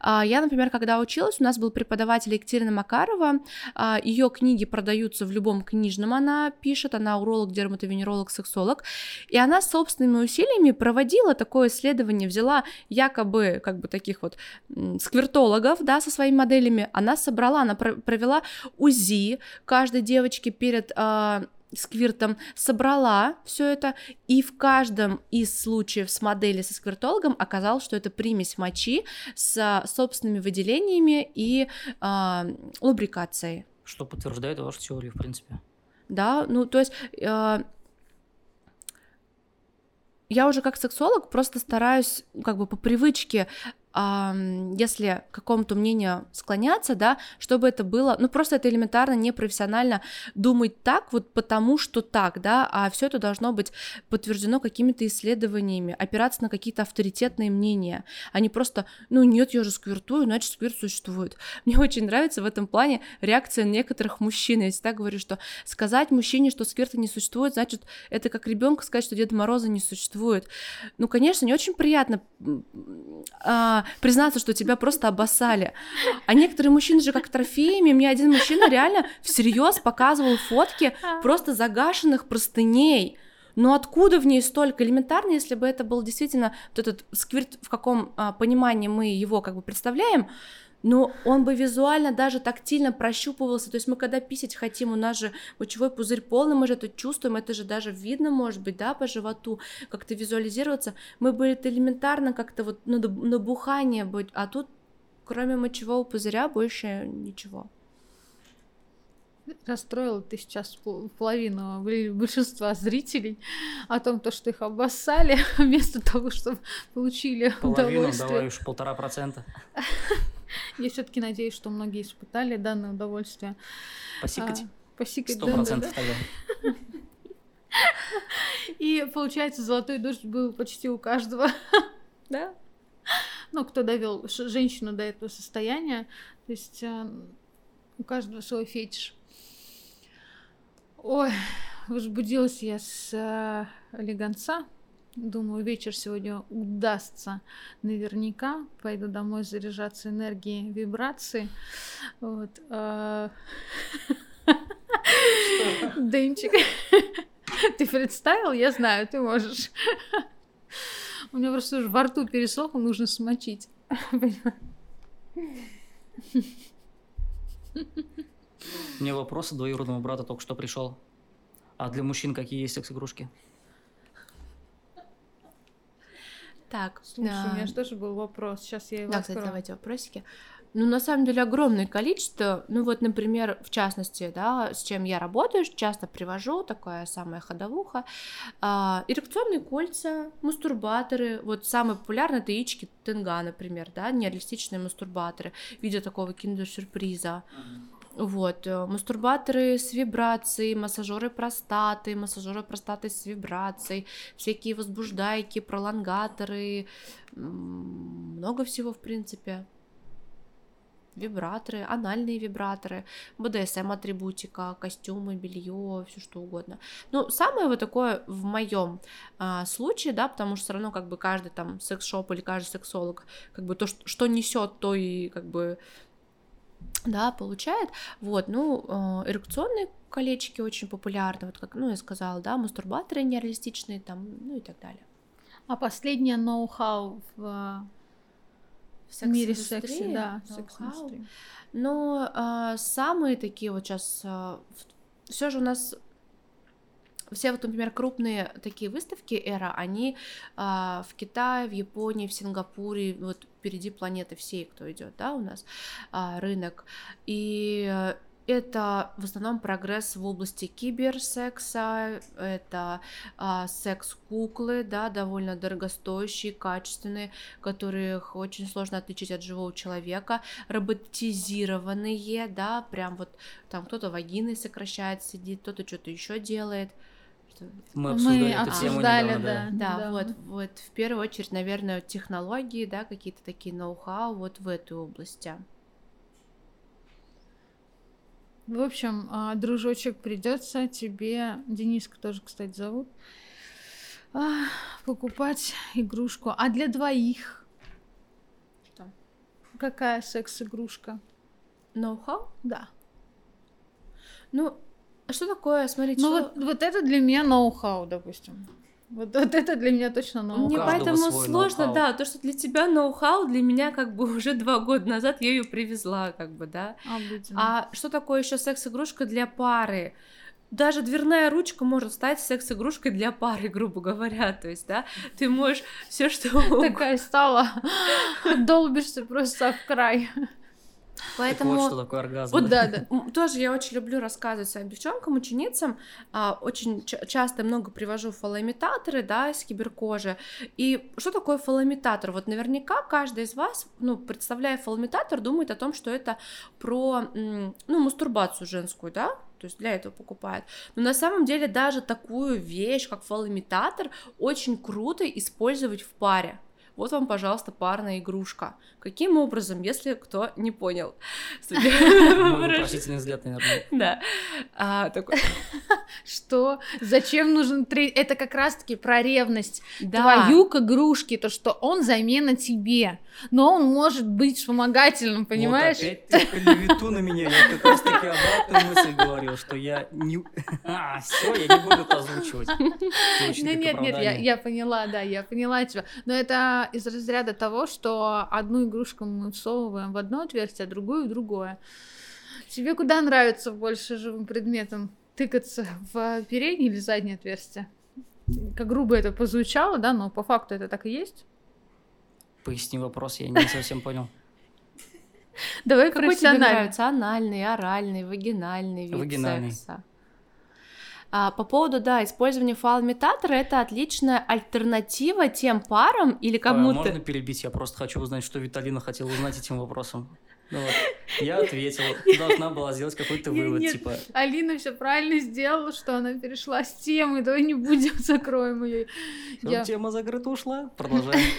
[0.00, 3.40] А, я, например, когда училась, у нас был преподаватель Екатерина Макарова,
[3.74, 8.82] а, ее книги продаются в любом книжном, она пишет, она уролог, дерматовенеролог, сексолог,
[9.28, 14.36] и она собственными усилиями проводила такое исследование, взяла якобы как бы таких вот
[15.00, 18.42] сквертологов, да, со своими моделями, она собрала, она провела
[18.76, 23.94] УЗИ каждой девочки перед э, сквиртом, собрала все это,
[24.26, 29.82] и в каждом из случаев с модели со сквиртологом оказалось, что это примесь мочи с
[29.86, 31.68] собственными выделениями и
[32.00, 33.66] э, лубрикацией.
[33.84, 35.60] Что подтверждает вашу теорию, в принципе.
[36.08, 36.92] Да, ну то есть...
[37.20, 37.62] Э,
[40.30, 43.46] я уже как сексолог просто стараюсь как бы по привычке
[44.76, 50.02] если к какому-то мнению склоняться, да, чтобы это было, ну просто это элементарно непрофессионально
[50.34, 53.72] думать так, вот потому что так, да, а все это должно быть
[54.08, 59.70] подтверждено какими-то исследованиями, опираться на какие-то авторитетные мнения, а не просто, ну нет, я же
[59.70, 61.36] сквертую, значит сквирт существует.
[61.64, 64.60] Мне очень нравится в этом плане реакция некоторых мужчин.
[64.60, 69.04] Я всегда говорю, что сказать мужчине, что сквирта не существует, значит, это как ребенку сказать,
[69.04, 70.46] что Деда Мороза не существует.
[70.98, 72.20] Ну, конечно, не очень приятно
[73.40, 75.72] а, признаться, что тебя просто обоссали.
[76.26, 77.92] А некоторые мужчины же как трофеями.
[77.92, 83.18] Мне один мужчина реально всерьез показывал фотки просто загашенных простыней.
[83.56, 87.68] Но откуда в ней столько элементарно, если бы это был действительно вот этот сквирт, в
[87.68, 90.28] каком а, понимании мы его как бы представляем,
[90.82, 93.70] но он бы визуально даже тактильно прощупывался.
[93.70, 96.88] То есть мы когда писать хотим, у нас же мочевой пузырь полный, мы же это
[96.88, 99.58] чувствуем, это же даже видно, может быть, да, по животу,
[99.88, 100.94] как-то визуализироваться.
[101.18, 104.68] Мы бы это элементарно как-то вот набухание быть, а тут
[105.24, 107.66] кроме мочевого пузыря больше ничего.
[109.66, 110.78] Расстроила ты сейчас
[111.16, 111.82] половину
[112.14, 113.38] большинства зрителей
[113.88, 116.58] о том, то, что их обоссали, вместо того, чтобы
[116.92, 118.28] получили Половину, удовольствие.
[118.28, 119.44] давай уж полтора процента.
[120.78, 123.56] Я все-таки надеюсь, что многие испытали данное удовольствие.
[124.22, 124.62] Посикать.
[124.62, 125.36] А, посикать.
[125.36, 126.14] Сто процентов тогда.
[128.78, 131.48] И получается, золотой дождь был почти у каждого.
[132.30, 132.54] Да?
[133.52, 136.06] Ну, кто довел женщину до этого состояния.
[136.44, 137.10] То есть э,
[137.96, 139.14] у каждого свой фетиш.
[140.98, 141.30] Ой,
[141.88, 143.64] возбудилась я с э,
[143.98, 144.66] легонца.
[145.16, 147.40] Думаю, вечер сегодня удастся
[147.82, 148.64] наверняка.
[148.82, 151.48] Пойду домой заряжаться энергией вибрации.
[152.20, 152.60] Вот.
[152.70, 153.30] А...
[155.96, 156.52] Дымчик.
[157.78, 158.52] Ты представил?
[158.52, 159.70] Я знаю, ты можешь.
[161.32, 163.68] У меня просто уже во рту пересохло, нужно смочить.
[169.00, 170.98] Мне вопрос от двоюродного брата только что пришел.
[171.76, 173.28] А для мужчин какие есть секс-игрушки?
[176.70, 177.00] Так.
[177.02, 177.50] Слушай, а...
[177.50, 178.62] у меня же тоже был вопрос.
[178.62, 179.38] Сейчас я его Да, открою.
[179.38, 180.24] кстати, давайте вопросики.
[180.74, 182.64] Ну, на самом деле, огромное количество.
[182.68, 188.04] Ну, вот, например, в частности, да, с чем я работаю, часто привожу, такая самая ходовуха.
[188.60, 191.40] А, эрекционные кольца, мастурбаторы.
[191.42, 197.42] Вот самые популярные это яички Тенга, например, да, нереалистичные мастурбаторы в виде такого киндер-сюрприза.
[197.50, 197.87] Mm-hmm.
[198.18, 204.06] Вот, э, мастурбаторы с вибрацией, массажеры простаты, массажеры простаты с вибрацией,
[204.36, 206.88] всякие возбуждайки, пролонгаторы,
[207.36, 209.64] много всего, в принципе.
[211.14, 213.04] Вибраторы, анальные вибраторы,
[213.38, 216.78] БДСМ-атрибутика, костюмы, белье, все что угодно.
[217.12, 219.00] Ну, самое вот такое в моем
[219.38, 223.26] а, случае, да, потому что все равно как бы каждый там секс-шоп или каждый сексолог,
[223.52, 225.78] как бы то, что, что несет, то и как бы
[227.04, 227.90] да, получает.
[228.20, 234.00] Вот, ну, э, эрекционные колечки очень популярны, вот как, ну, я сказала, да, мастурбаторы нереалистичные,
[234.00, 235.02] там, ну и так далее.
[235.66, 237.86] А последнее ноу-хау в,
[239.08, 241.26] в секс мире секса, да, секс-индустрии.
[241.72, 244.58] Ну, э, самые такие вот сейчас, э,
[245.24, 245.94] все же у нас
[247.32, 250.16] все вот, например, крупные такие выставки эра, они
[250.56, 255.40] а, в Китае, в Японии, в Сингапуре, вот впереди планеты всей, кто идет, да, у
[255.40, 255.64] нас
[256.10, 256.84] а, рынок.
[257.26, 258.14] И
[258.48, 263.00] это в основном прогресс в области киберсекса, это
[263.36, 272.86] а, секс-куклы, да, довольно дорогостоящие, качественные, которых очень сложно отличить от живого человека, роботизированные, да,
[272.90, 273.28] прям вот
[273.68, 276.88] там кто-то вагиной сокращает, сидит, кто-то что-то еще делает.
[277.94, 279.68] Мы обсуждали Мы эту тему недавно, да.
[279.72, 284.68] Да, да, вот, вот в первую очередь, наверное, технологии, да, какие-то такие ноу-хау вот в
[284.68, 285.54] этой области.
[288.66, 293.08] В общем, а, дружочек, придется тебе, Дениска тоже, кстати, зовут,
[294.34, 294.64] а,
[295.06, 296.52] покупать игрушку.
[296.56, 297.66] А для двоих?
[298.84, 299.10] Что?
[299.78, 301.18] Какая секс-игрушка?
[301.94, 302.50] Ноу-хау?
[302.62, 302.90] Да.
[304.52, 304.78] Ну,
[305.28, 305.86] а что такое?
[305.88, 306.52] Смотрите, ну что...
[306.54, 308.66] вот, вот это для меня ноу-хау, допустим.
[309.10, 310.66] Вот, вот это для меня точно ноу-хау.
[310.68, 311.94] Мне поэтому сложно, ноу-хау.
[311.94, 315.50] да, то, что для тебя ноу-хау, для меня как бы уже два года назад я
[315.50, 316.96] ее привезла, как бы, да.
[317.04, 317.60] Обыденно.
[317.60, 320.14] А что такое еще секс-игрушка для пары?
[320.70, 324.52] Даже дверная ручка может стать секс-игрушкой для пары, грубо говоря.
[324.54, 325.04] То есть, да,
[325.36, 327.68] ты можешь все что Такая стала,
[328.58, 330.30] долбишься просто в край.
[331.36, 331.76] Поэтому...
[331.76, 332.52] вот что такое оргазм.
[332.52, 333.06] Вот да, да.
[333.32, 335.98] Тоже я очень люблю рассказывать своим девчонкам, ученицам.
[336.32, 340.36] А, очень часто много привожу фалоимитаторы, да, из киберкожи.
[340.76, 342.32] И что такое фалоимитатор?
[342.32, 346.38] Вот наверняка каждый из вас, ну, представляя фалоимитатор, думает о том, что это
[346.78, 350.64] про, ну, мастурбацию женскую, да, то есть для этого покупает.
[350.94, 356.60] Но на самом деле даже такую вещь, как фалоимитатор, очень круто использовать в паре.
[356.98, 358.74] Вот вам, пожалуйста, парная игрушка.
[358.98, 361.14] Каким образом, если кто не понял?
[361.70, 363.86] Вопросительный взгляд, наверное.
[363.92, 364.20] Да.
[364.74, 365.36] А, такой...
[366.24, 366.80] Что?
[367.00, 368.08] Зачем нужен три?
[368.08, 369.82] Это как раз-таки про ревность.
[369.98, 373.20] Твою к игрушке, то, что он замена тебе.
[373.52, 375.98] Но он может быть вспомогательным, понимаешь?
[375.98, 377.48] Вот опять ты клевету на меня.
[377.48, 380.42] Я как раз-таки обратную мысль говорил, что я не...
[380.84, 382.68] А, все, я не буду это озвучивать.
[382.78, 386.04] Нет, нет, я, я поняла, да, я поняла тебя.
[386.24, 391.26] Но это из разряда того, что одну игрушку мы всовываем в одно отверстие, а другую
[391.26, 391.78] в другое.
[392.68, 395.10] Тебе куда нравится больше живым предметом?
[395.36, 397.88] Тыкаться в переднее или заднее отверстие?
[398.76, 401.44] Как грубо это позвучало, да, но по факту это так и есть.
[402.64, 404.28] Поясни вопрос, я не совсем понял.
[405.84, 407.08] Давай Какой тебе нравится?
[407.08, 409.72] Анальный, оральный, вагинальный вид Вагинальный.
[409.72, 410.02] секса?
[411.30, 417.00] А, по поводу, да, использования фалоимитатора, это отличная альтернатива тем парам или кому-то...
[417.00, 417.64] А, можно перебить?
[417.64, 420.38] Я просто хочу узнать, что Виталина хотела узнать этим вопросом.
[420.70, 420.90] Ну вот,
[421.40, 422.16] я ответила.
[422.38, 424.14] Должна была сделать какой-то вывод, нет, типа...
[424.32, 427.42] Алина все правильно сделала, что она перешла с темы.
[427.42, 429.06] Давай не будем, закроем ее.
[429.60, 429.84] Я...
[429.84, 430.90] Тема закрыта ушла.
[430.96, 431.40] Продолжаем.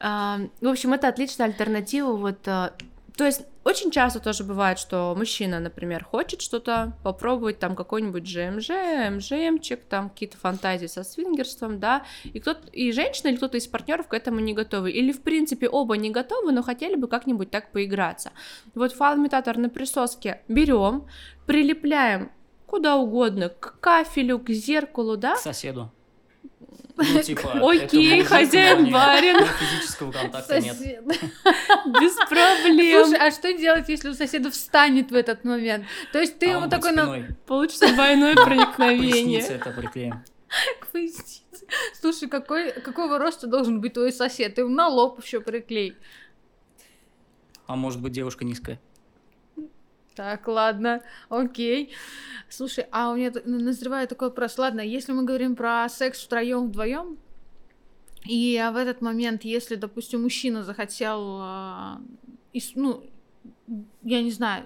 [0.00, 2.74] А, в общем, это отличная альтернатива вот а,
[3.16, 8.70] то есть очень часто тоже бывает, что мужчина, например, хочет что-то попробовать, там какой-нибудь ЖМЖ,
[9.10, 14.08] МЖМчик, там какие-то фантазии со свингерством, да, и кто-то, и женщина или кто-то из партнеров
[14.08, 17.70] к этому не готовы, или в принципе оба не готовы, но хотели бы как-нибудь так
[17.70, 18.32] поиграться.
[18.74, 21.06] Вот файл-имитатор на присоске берем,
[21.46, 22.32] прилепляем
[22.66, 25.36] куда угодно, к кафелю, к зеркалу, да?
[25.36, 25.92] К соседу.
[26.96, 29.44] Ну, типа, Окей, хозяин барин.
[29.58, 30.76] Физического контакта нет.
[30.78, 33.06] Без проблем.
[33.06, 35.86] Слушай, а что делать, если у соседа встанет в этот момент?
[36.12, 36.92] То есть ты а ему такой...
[36.92, 37.28] На...
[37.46, 39.42] Получится двойное проникновение.
[39.42, 40.22] К это приклеим.
[40.80, 41.42] К пояснице.
[42.00, 44.54] Слушай, какой, какого роста должен быть твой сосед?
[44.54, 45.96] Ты ему на лоб еще приклей.
[47.66, 48.80] А может быть, девушка низкая?
[50.14, 51.92] Так, ладно, окей.
[52.48, 54.58] Слушай, а у меня назревает такой вопрос.
[54.58, 57.18] Ладно, если мы говорим про секс втроем, вдвоем,
[58.24, 62.00] и в этот момент, если, допустим, мужчина захотел, а,
[62.74, 63.04] ну,
[64.02, 64.64] я не знаю,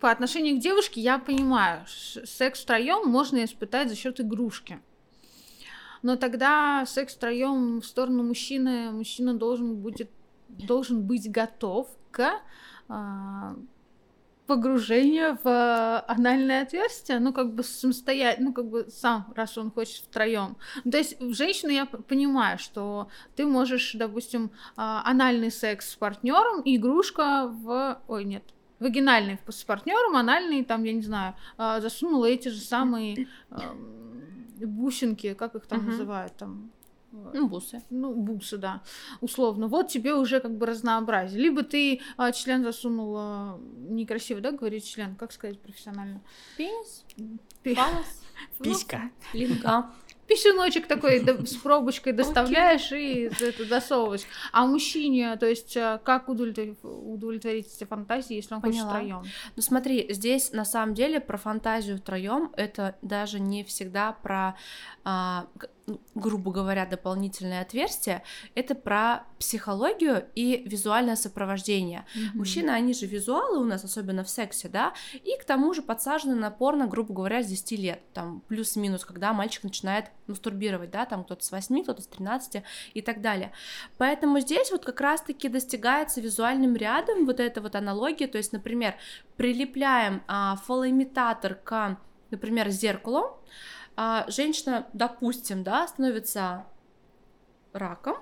[0.00, 4.80] по отношению к девушке, я понимаю, секс втроем можно испытать за счет игрушки.
[6.02, 10.10] Но тогда секс втроем в сторону мужчины, мужчина должен будет
[10.48, 12.30] должен быть готов к
[12.88, 13.56] а,
[14.46, 19.70] погружение в э, анальное отверстие, ну, как бы самостоятельно, ну, как бы сам, раз он
[19.70, 20.56] хочет втроем.
[20.90, 26.62] То есть, в женщину я понимаю, что ты можешь, допустим, а, анальный секс с партнером
[26.64, 28.00] игрушка в...
[28.06, 28.44] Ой, нет,
[28.80, 33.28] вагинальный с партнером, анальный, там, я не знаю, а, засунула эти же самые
[34.56, 35.90] бусинки, как их там uh-huh.
[35.90, 36.70] называют, там,
[37.32, 37.82] ну, бусы.
[37.90, 38.82] Ну, бусы, да.
[39.20, 39.68] Условно.
[39.68, 41.40] Вот тебе уже как бы разнообразие.
[41.40, 46.20] Либо ты а, член засунула некрасиво, да, говорить член, как сказать профессионально?
[46.56, 47.04] Пенис?
[47.62, 47.74] Пи...
[47.74, 48.22] Палос?
[48.62, 49.10] Писька.
[49.32, 49.90] Линга.
[50.26, 54.22] писюночек такой с пробочкой доставляешь и это засовываешь.
[54.52, 58.90] А мужчине, то есть, э, как удовлетворить, удовлетворить эти фантазии, если он Поняла.
[58.90, 59.24] хочет втроем?
[59.56, 64.56] Ну смотри, здесь на самом деле про фантазию втроем это даже не всегда про
[65.04, 65.46] а,
[66.14, 68.22] грубо говоря, дополнительное отверстие,
[68.54, 72.06] это про психологию и визуальное сопровождение.
[72.16, 72.30] Mm-hmm.
[72.34, 76.34] Мужчины, они же визуалы у нас, особенно в сексе, да, и к тому же подсажены
[76.34, 81.24] на порно, грубо говоря, с 10 лет, там плюс-минус, когда мальчик начинает мастурбировать, да, там
[81.24, 82.62] кто-то с 8, кто-то с 13
[82.94, 83.52] и так далее.
[83.98, 88.94] Поэтому здесь вот как раз-таки достигается визуальным рядом вот эта вот аналогия, то есть, например,
[89.36, 91.98] прилепляем а, фалоимитатор к,
[92.30, 93.38] например, зеркалу,
[93.96, 96.66] а, женщина, допустим, да, становится
[97.72, 98.16] раком,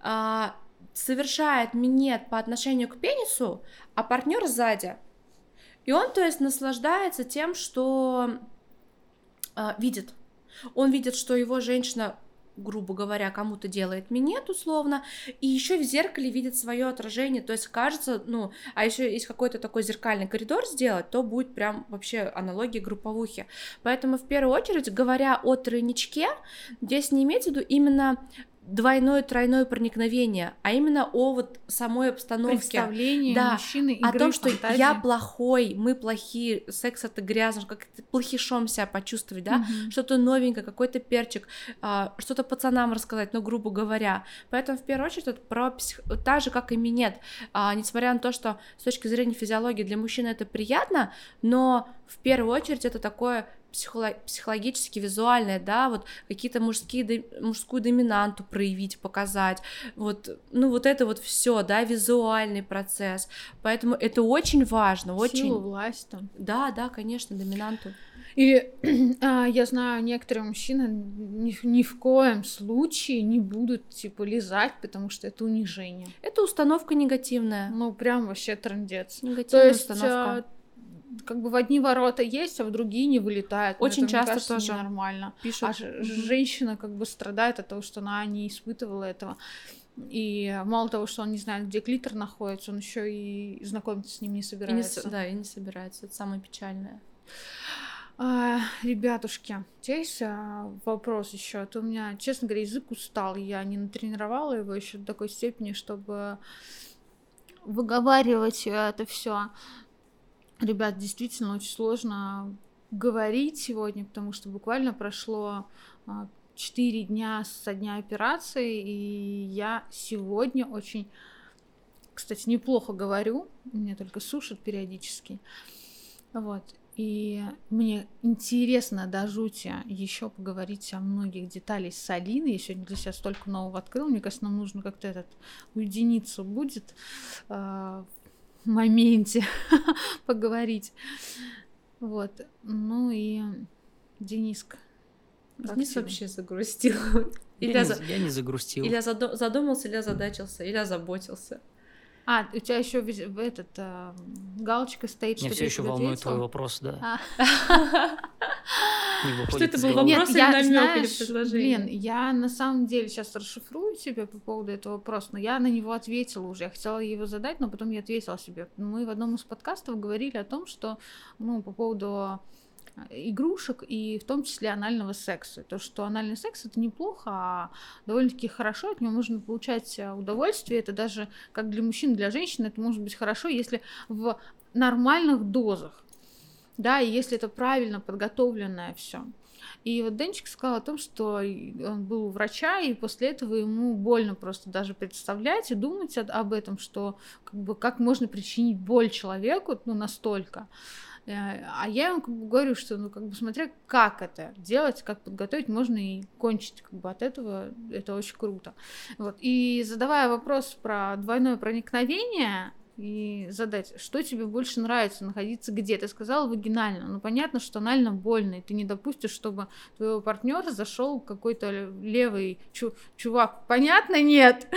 [0.00, 0.56] а,
[0.92, 3.62] совершает минет по отношению к пенису,
[3.94, 4.96] а партнер сзади.
[5.84, 8.38] И он, то есть, наслаждается тем, что
[9.54, 10.14] а, видит.
[10.74, 12.16] Он видит, что его женщина
[12.56, 15.04] грубо говоря, кому-то делает минет условно,
[15.40, 19.58] и еще в зеркале видит свое отражение, то есть кажется, ну, а еще есть какой-то
[19.58, 23.46] такой зеркальный коридор сделать, то будет прям вообще аналогия групповухи.
[23.82, 26.28] Поэтому в первую очередь, говоря о тройничке,
[26.80, 28.28] здесь не имеется в виду именно
[28.66, 32.58] двойное, тройное проникновение, а именно о вот самой обстановке.
[32.58, 34.78] Представление да, мужчины, игры, О том, что фантазии.
[34.78, 40.64] я плохой, мы плохие, секс это грязно, как плохишом себя почувствовать, да, mm что-то новенькое,
[40.64, 41.46] какой-то перчик,
[41.82, 44.24] а, что-то пацанам рассказать, ну, грубо говоря.
[44.50, 46.00] Поэтому, в первую очередь, это про псих...
[46.24, 47.18] так же, как и минет.
[47.52, 51.12] А, несмотря на то, что с точки зрения физиологии для мужчины это приятно,
[51.42, 58.44] но в первую очередь это такое психоло- психологически визуальное, да, вот какие-то мужские, мужскую доминанту
[58.44, 59.60] проявить, показать,
[59.96, 63.28] вот, ну вот это вот все, да, визуальный процесс,
[63.62, 65.44] поэтому это очень важно, очень...
[65.44, 66.28] Силу, власть там.
[66.38, 67.90] Да, да, конечно, доминанту.
[68.36, 68.72] И
[69.20, 75.10] а, я знаю, некоторые мужчины ни, ни в коем случае не будут, типа, лизать, потому
[75.10, 76.08] что это унижение.
[76.22, 77.70] Это установка негативная.
[77.70, 79.22] Ну, прям вообще трендец.
[79.22, 80.32] Негативная То есть, установка.
[80.32, 80.44] А,
[81.24, 83.76] как бы в одни ворота есть, а в другие не вылетает.
[83.80, 85.34] Очень это, часто кажется, тоже нормально.
[85.42, 85.62] Пишут.
[85.62, 86.02] А mm-hmm.
[86.02, 89.36] женщина как бы страдает от того, что она не испытывала этого.
[89.96, 94.20] И мало того, что он не знает, где клитор находится, он еще и знакомиться с
[94.20, 95.00] ним не собирается.
[95.00, 96.06] И не, да, и не собирается.
[96.06, 97.00] Это самое печальное.
[98.16, 101.58] А, ребятушки, здесь а, вопрос еще.
[101.58, 103.36] А то у меня, честно говоря, язык устал.
[103.36, 106.38] Я не натренировала его еще до такой степени, чтобы
[107.64, 109.50] выговаривать это все.
[110.60, 112.54] Ребят, действительно очень сложно
[112.90, 115.66] говорить сегодня, потому что буквально прошло
[116.06, 121.08] а, четыре дня со дня операции, и я сегодня очень,
[122.14, 125.38] кстати, неплохо говорю, меня только сушат периодически.
[126.32, 126.62] Вот.
[126.96, 132.52] И мне интересно до жути еще поговорить о многих деталях с Алиной.
[132.52, 134.08] Я сегодня для себя столько нового открыл.
[134.08, 135.26] Мне кажется, нам нужно как-то этот
[135.74, 136.94] уединиться будет
[137.48, 138.04] э,
[138.70, 139.44] моменте
[140.26, 140.92] поговорить.
[142.00, 142.40] Вот.
[142.62, 143.42] Ну и
[144.20, 144.78] Дениска.
[145.58, 146.02] Денис тебе?
[146.02, 146.96] вообще загрустил.
[147.60, 148.02] Илья я, за...
[148.02, 148.84] не, я не загрустил.
[148.84, 151.60] Или задумался, или озадачился, или озаботился.
[152.26, 154.14] А, у тебя еще в этот а,
[154.56, 157.18] галочка стоит, Меня все еще волнует твой вопрос, да.
[157.38, 158.16] А.
[159.48, 161.78] Что это был вопрос или намек или предложение?
[161.78, 165.68] Блин, я на самом деле сейчас расшифрую себе по поводу этого вопроса, но я на
[165.68, 166.64] него ответила уже.
[166.64, 168.68] Я хотела его задать, но потом я ответила себе.
[168.76, 170.98] Мы в одном из подкастов говорили о том, что,
[171.38, 172.40] ну, по поводу
[173.10, 175.62] игрушек и в том числе анального секса.
[175.64, 177.70] То, что анальный секс это неплохо, а
[178.06, 180.80] довольно-таки хорошо, от него можно получать э, удовольствие.
[180.80, 184.38] Это даже как для мужчин, для женщин это может быть хорошо, если в
[184.74, 186.03] нормальных дозах.
[186.76, 189.24] Да, и если это правильно подготовленное все.
[189.84, 193.94] И вот Денчик сказал о том, что он был у врача, и после этого ему
[193.94, 199.10] больно просто даже представлять и думать об этом, что как бы как можно причинить боль
[199.10, 200.68] человеку, ну настолько.
[201.26, 205.02] Э, а я ему как бы говорю, что, ну, как бы, смотря как это делать,
[205.02, 208.74] как подготовить, можно и кончить, как бы, от этого, это очень круто.
[209.18, 209.36] Вот.
[209.40, 215.98] И задавая вопрос про двойное проникновение, и задать, что тебе больше нравится, находиться где?
[215.98, 220.70] Ты сказала вагинально, ну понятно, что анально больно, и ты не допустишь, чтобы твоего партнера
[220.70, 223.66] зашел какой-то левый чу- чувак.
[223.66, 224.22] Понятно?
[224.22, 224.68] Нет.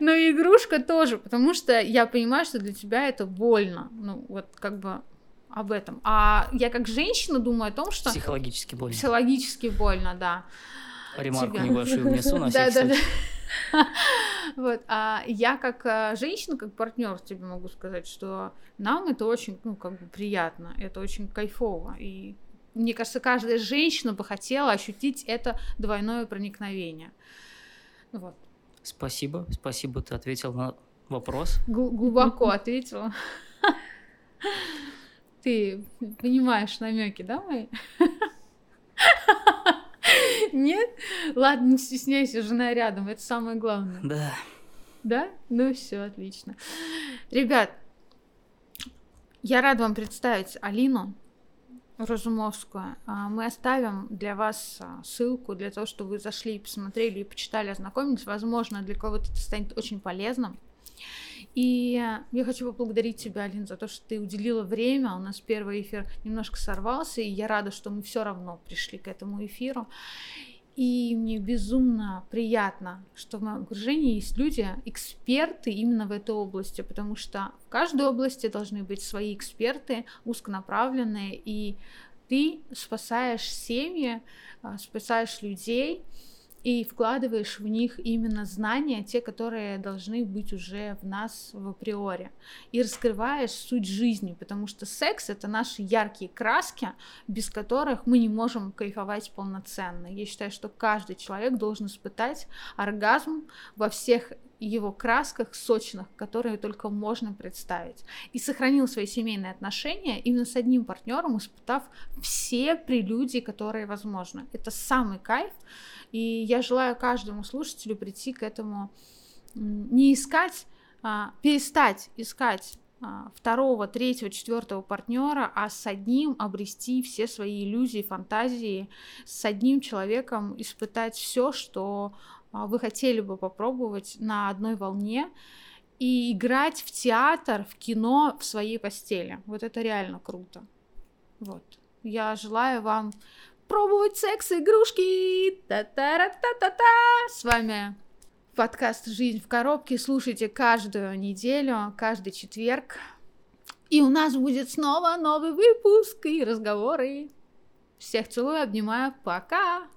[0.00, 3.88] Но игрушка тоже, потому что я понимаю, что для тебя это больно.
[3.92, 5.00] Ну, вот как бы
[5.48, 6.02] об этом.
[6.04, 8.10] А я как женщина думаю о том, что...
[8.10, 8.94] Психологически больно.
[8.94, 10.44] Психологически больно, да.
[11.16, 13.02] Ремарку небольшую внесу на всякий случай.
[14.56, 19.58] Вот, а я как э, женщина, как партнер тебе могу сказать, что нам это очень,
[19.64, 22.36] ну, как бы приятно, это очень кайфово, и
[22.74, 27.10] мне кажется, каждая женщина бы хотела ощутить это двойное проникновение.
[28.12, 28.34] Вот.
[28.82, 30.74] Спасибо, спасибо, ты ответил на
[31.08, 31.58] вопрос.
[31.66, 33.12] Г- глубоко ответила.
[35.42, 35.84] Ты
[36.20, 37.66] понимаешь намеки, да, мои?
[40.56, 40.88] Нет?
[41.34, 44.00] Ладно, не стесняйся, жена рядом, это самое главное.
[44.02, 44.32] Да.
[45.02, 45.28] Да?
[45.50, 46.56] Ну все, отлично.
[47.30, 47.70] Ребят,
[49.42, 51.14] я рад вам представить Алину
[51.98, 52.96] Разумовскую.
[53.06, 57.24] А, мы оставим для вас а, ссылку для того, чтобы вы зашли и посмотрели, и
[57.24, 58.26] почитали, ознакомились.
[58.26, 60.58] Возможно, для кого-то это станет очень полезным.
[61.54, 62.02] И
[62.32, 65.14] я хочу поблагодарить тебя, Алин, за то, что ты уделила время.
[65.14, 69.08] У нас первый эфир немножко сорвался, и я рада, что мы все равно пришли к
[69.08, 69.88] этому эфиру.
[70.76, 76.82] И мне безумно приятно, что в моем окружении есть люди, эксперты именно в этой области,
[76.82, 81.78] потому что в каждой области должны быть свои эксперты, узконаправленные, и
[82.28, 84.20] ты спасаешь семьи,
[84.60, 86.04] а, спасаешь людей,
[86.62, 92.30] и вкладываешь в них именно знания, те, которые должны быть уже в нас в априори,
[92.72, 96.88] и раскрываешь суть жизни, потому что секс— это наши яркие краски,
[97.28, 100.06] без которых мы не можем кайфовать полноценно.
[100.06, 106.88] Я считаю, что каждый человек должен испытать оргазм во всех его красках сочных, которые только
[106.88, 108.04] можно представить.
[108.32, 111.84] И сохранил свои семейные отношения именно с одним партнером, испытав
[112.20, 114.46] все прелюдии, которые возможны.
[114.52, 115.52] Это самый кайф.
[116.12, 118.90] И я желаю каждому слушателю прийти к этому,
[119.54, 120.66] не искать,
[121.02, 128.02] а перестать искать а, второго, третьего, четвертого партнера, а с одним обрести все свои иллюзии,
[128.02, 128.88] фантазии,
[129.26, 132.14] с одним человеком испытать все, что
[132.64, 135.28] вы хотели бы попробовать на одной волне
[135.98, 139.42] и играть в театр, в кино в своей постели.
[139.46, 140.64] Вот это реально круто.
[141.40, 141.62] Вот.
[142.02, 143.12] Я желаю вам
[143.68, 145.62] пробовать секс-игрушки.
[145.68, 147.28] Та-та-ра-та-та-та.
[147.28, 147.94] С вами
[148.54, 149.98] подкаст «Жизнь в коробке».
[149.98, 152.98] Слушайте каждую неделю, каждый четверг.
[153.90, 157.30] И у нас будет снова новый выпуск и разговоры.
[157.98, 159.14] Всех целую, обнимаю.
[159.24, 159.88] Пока!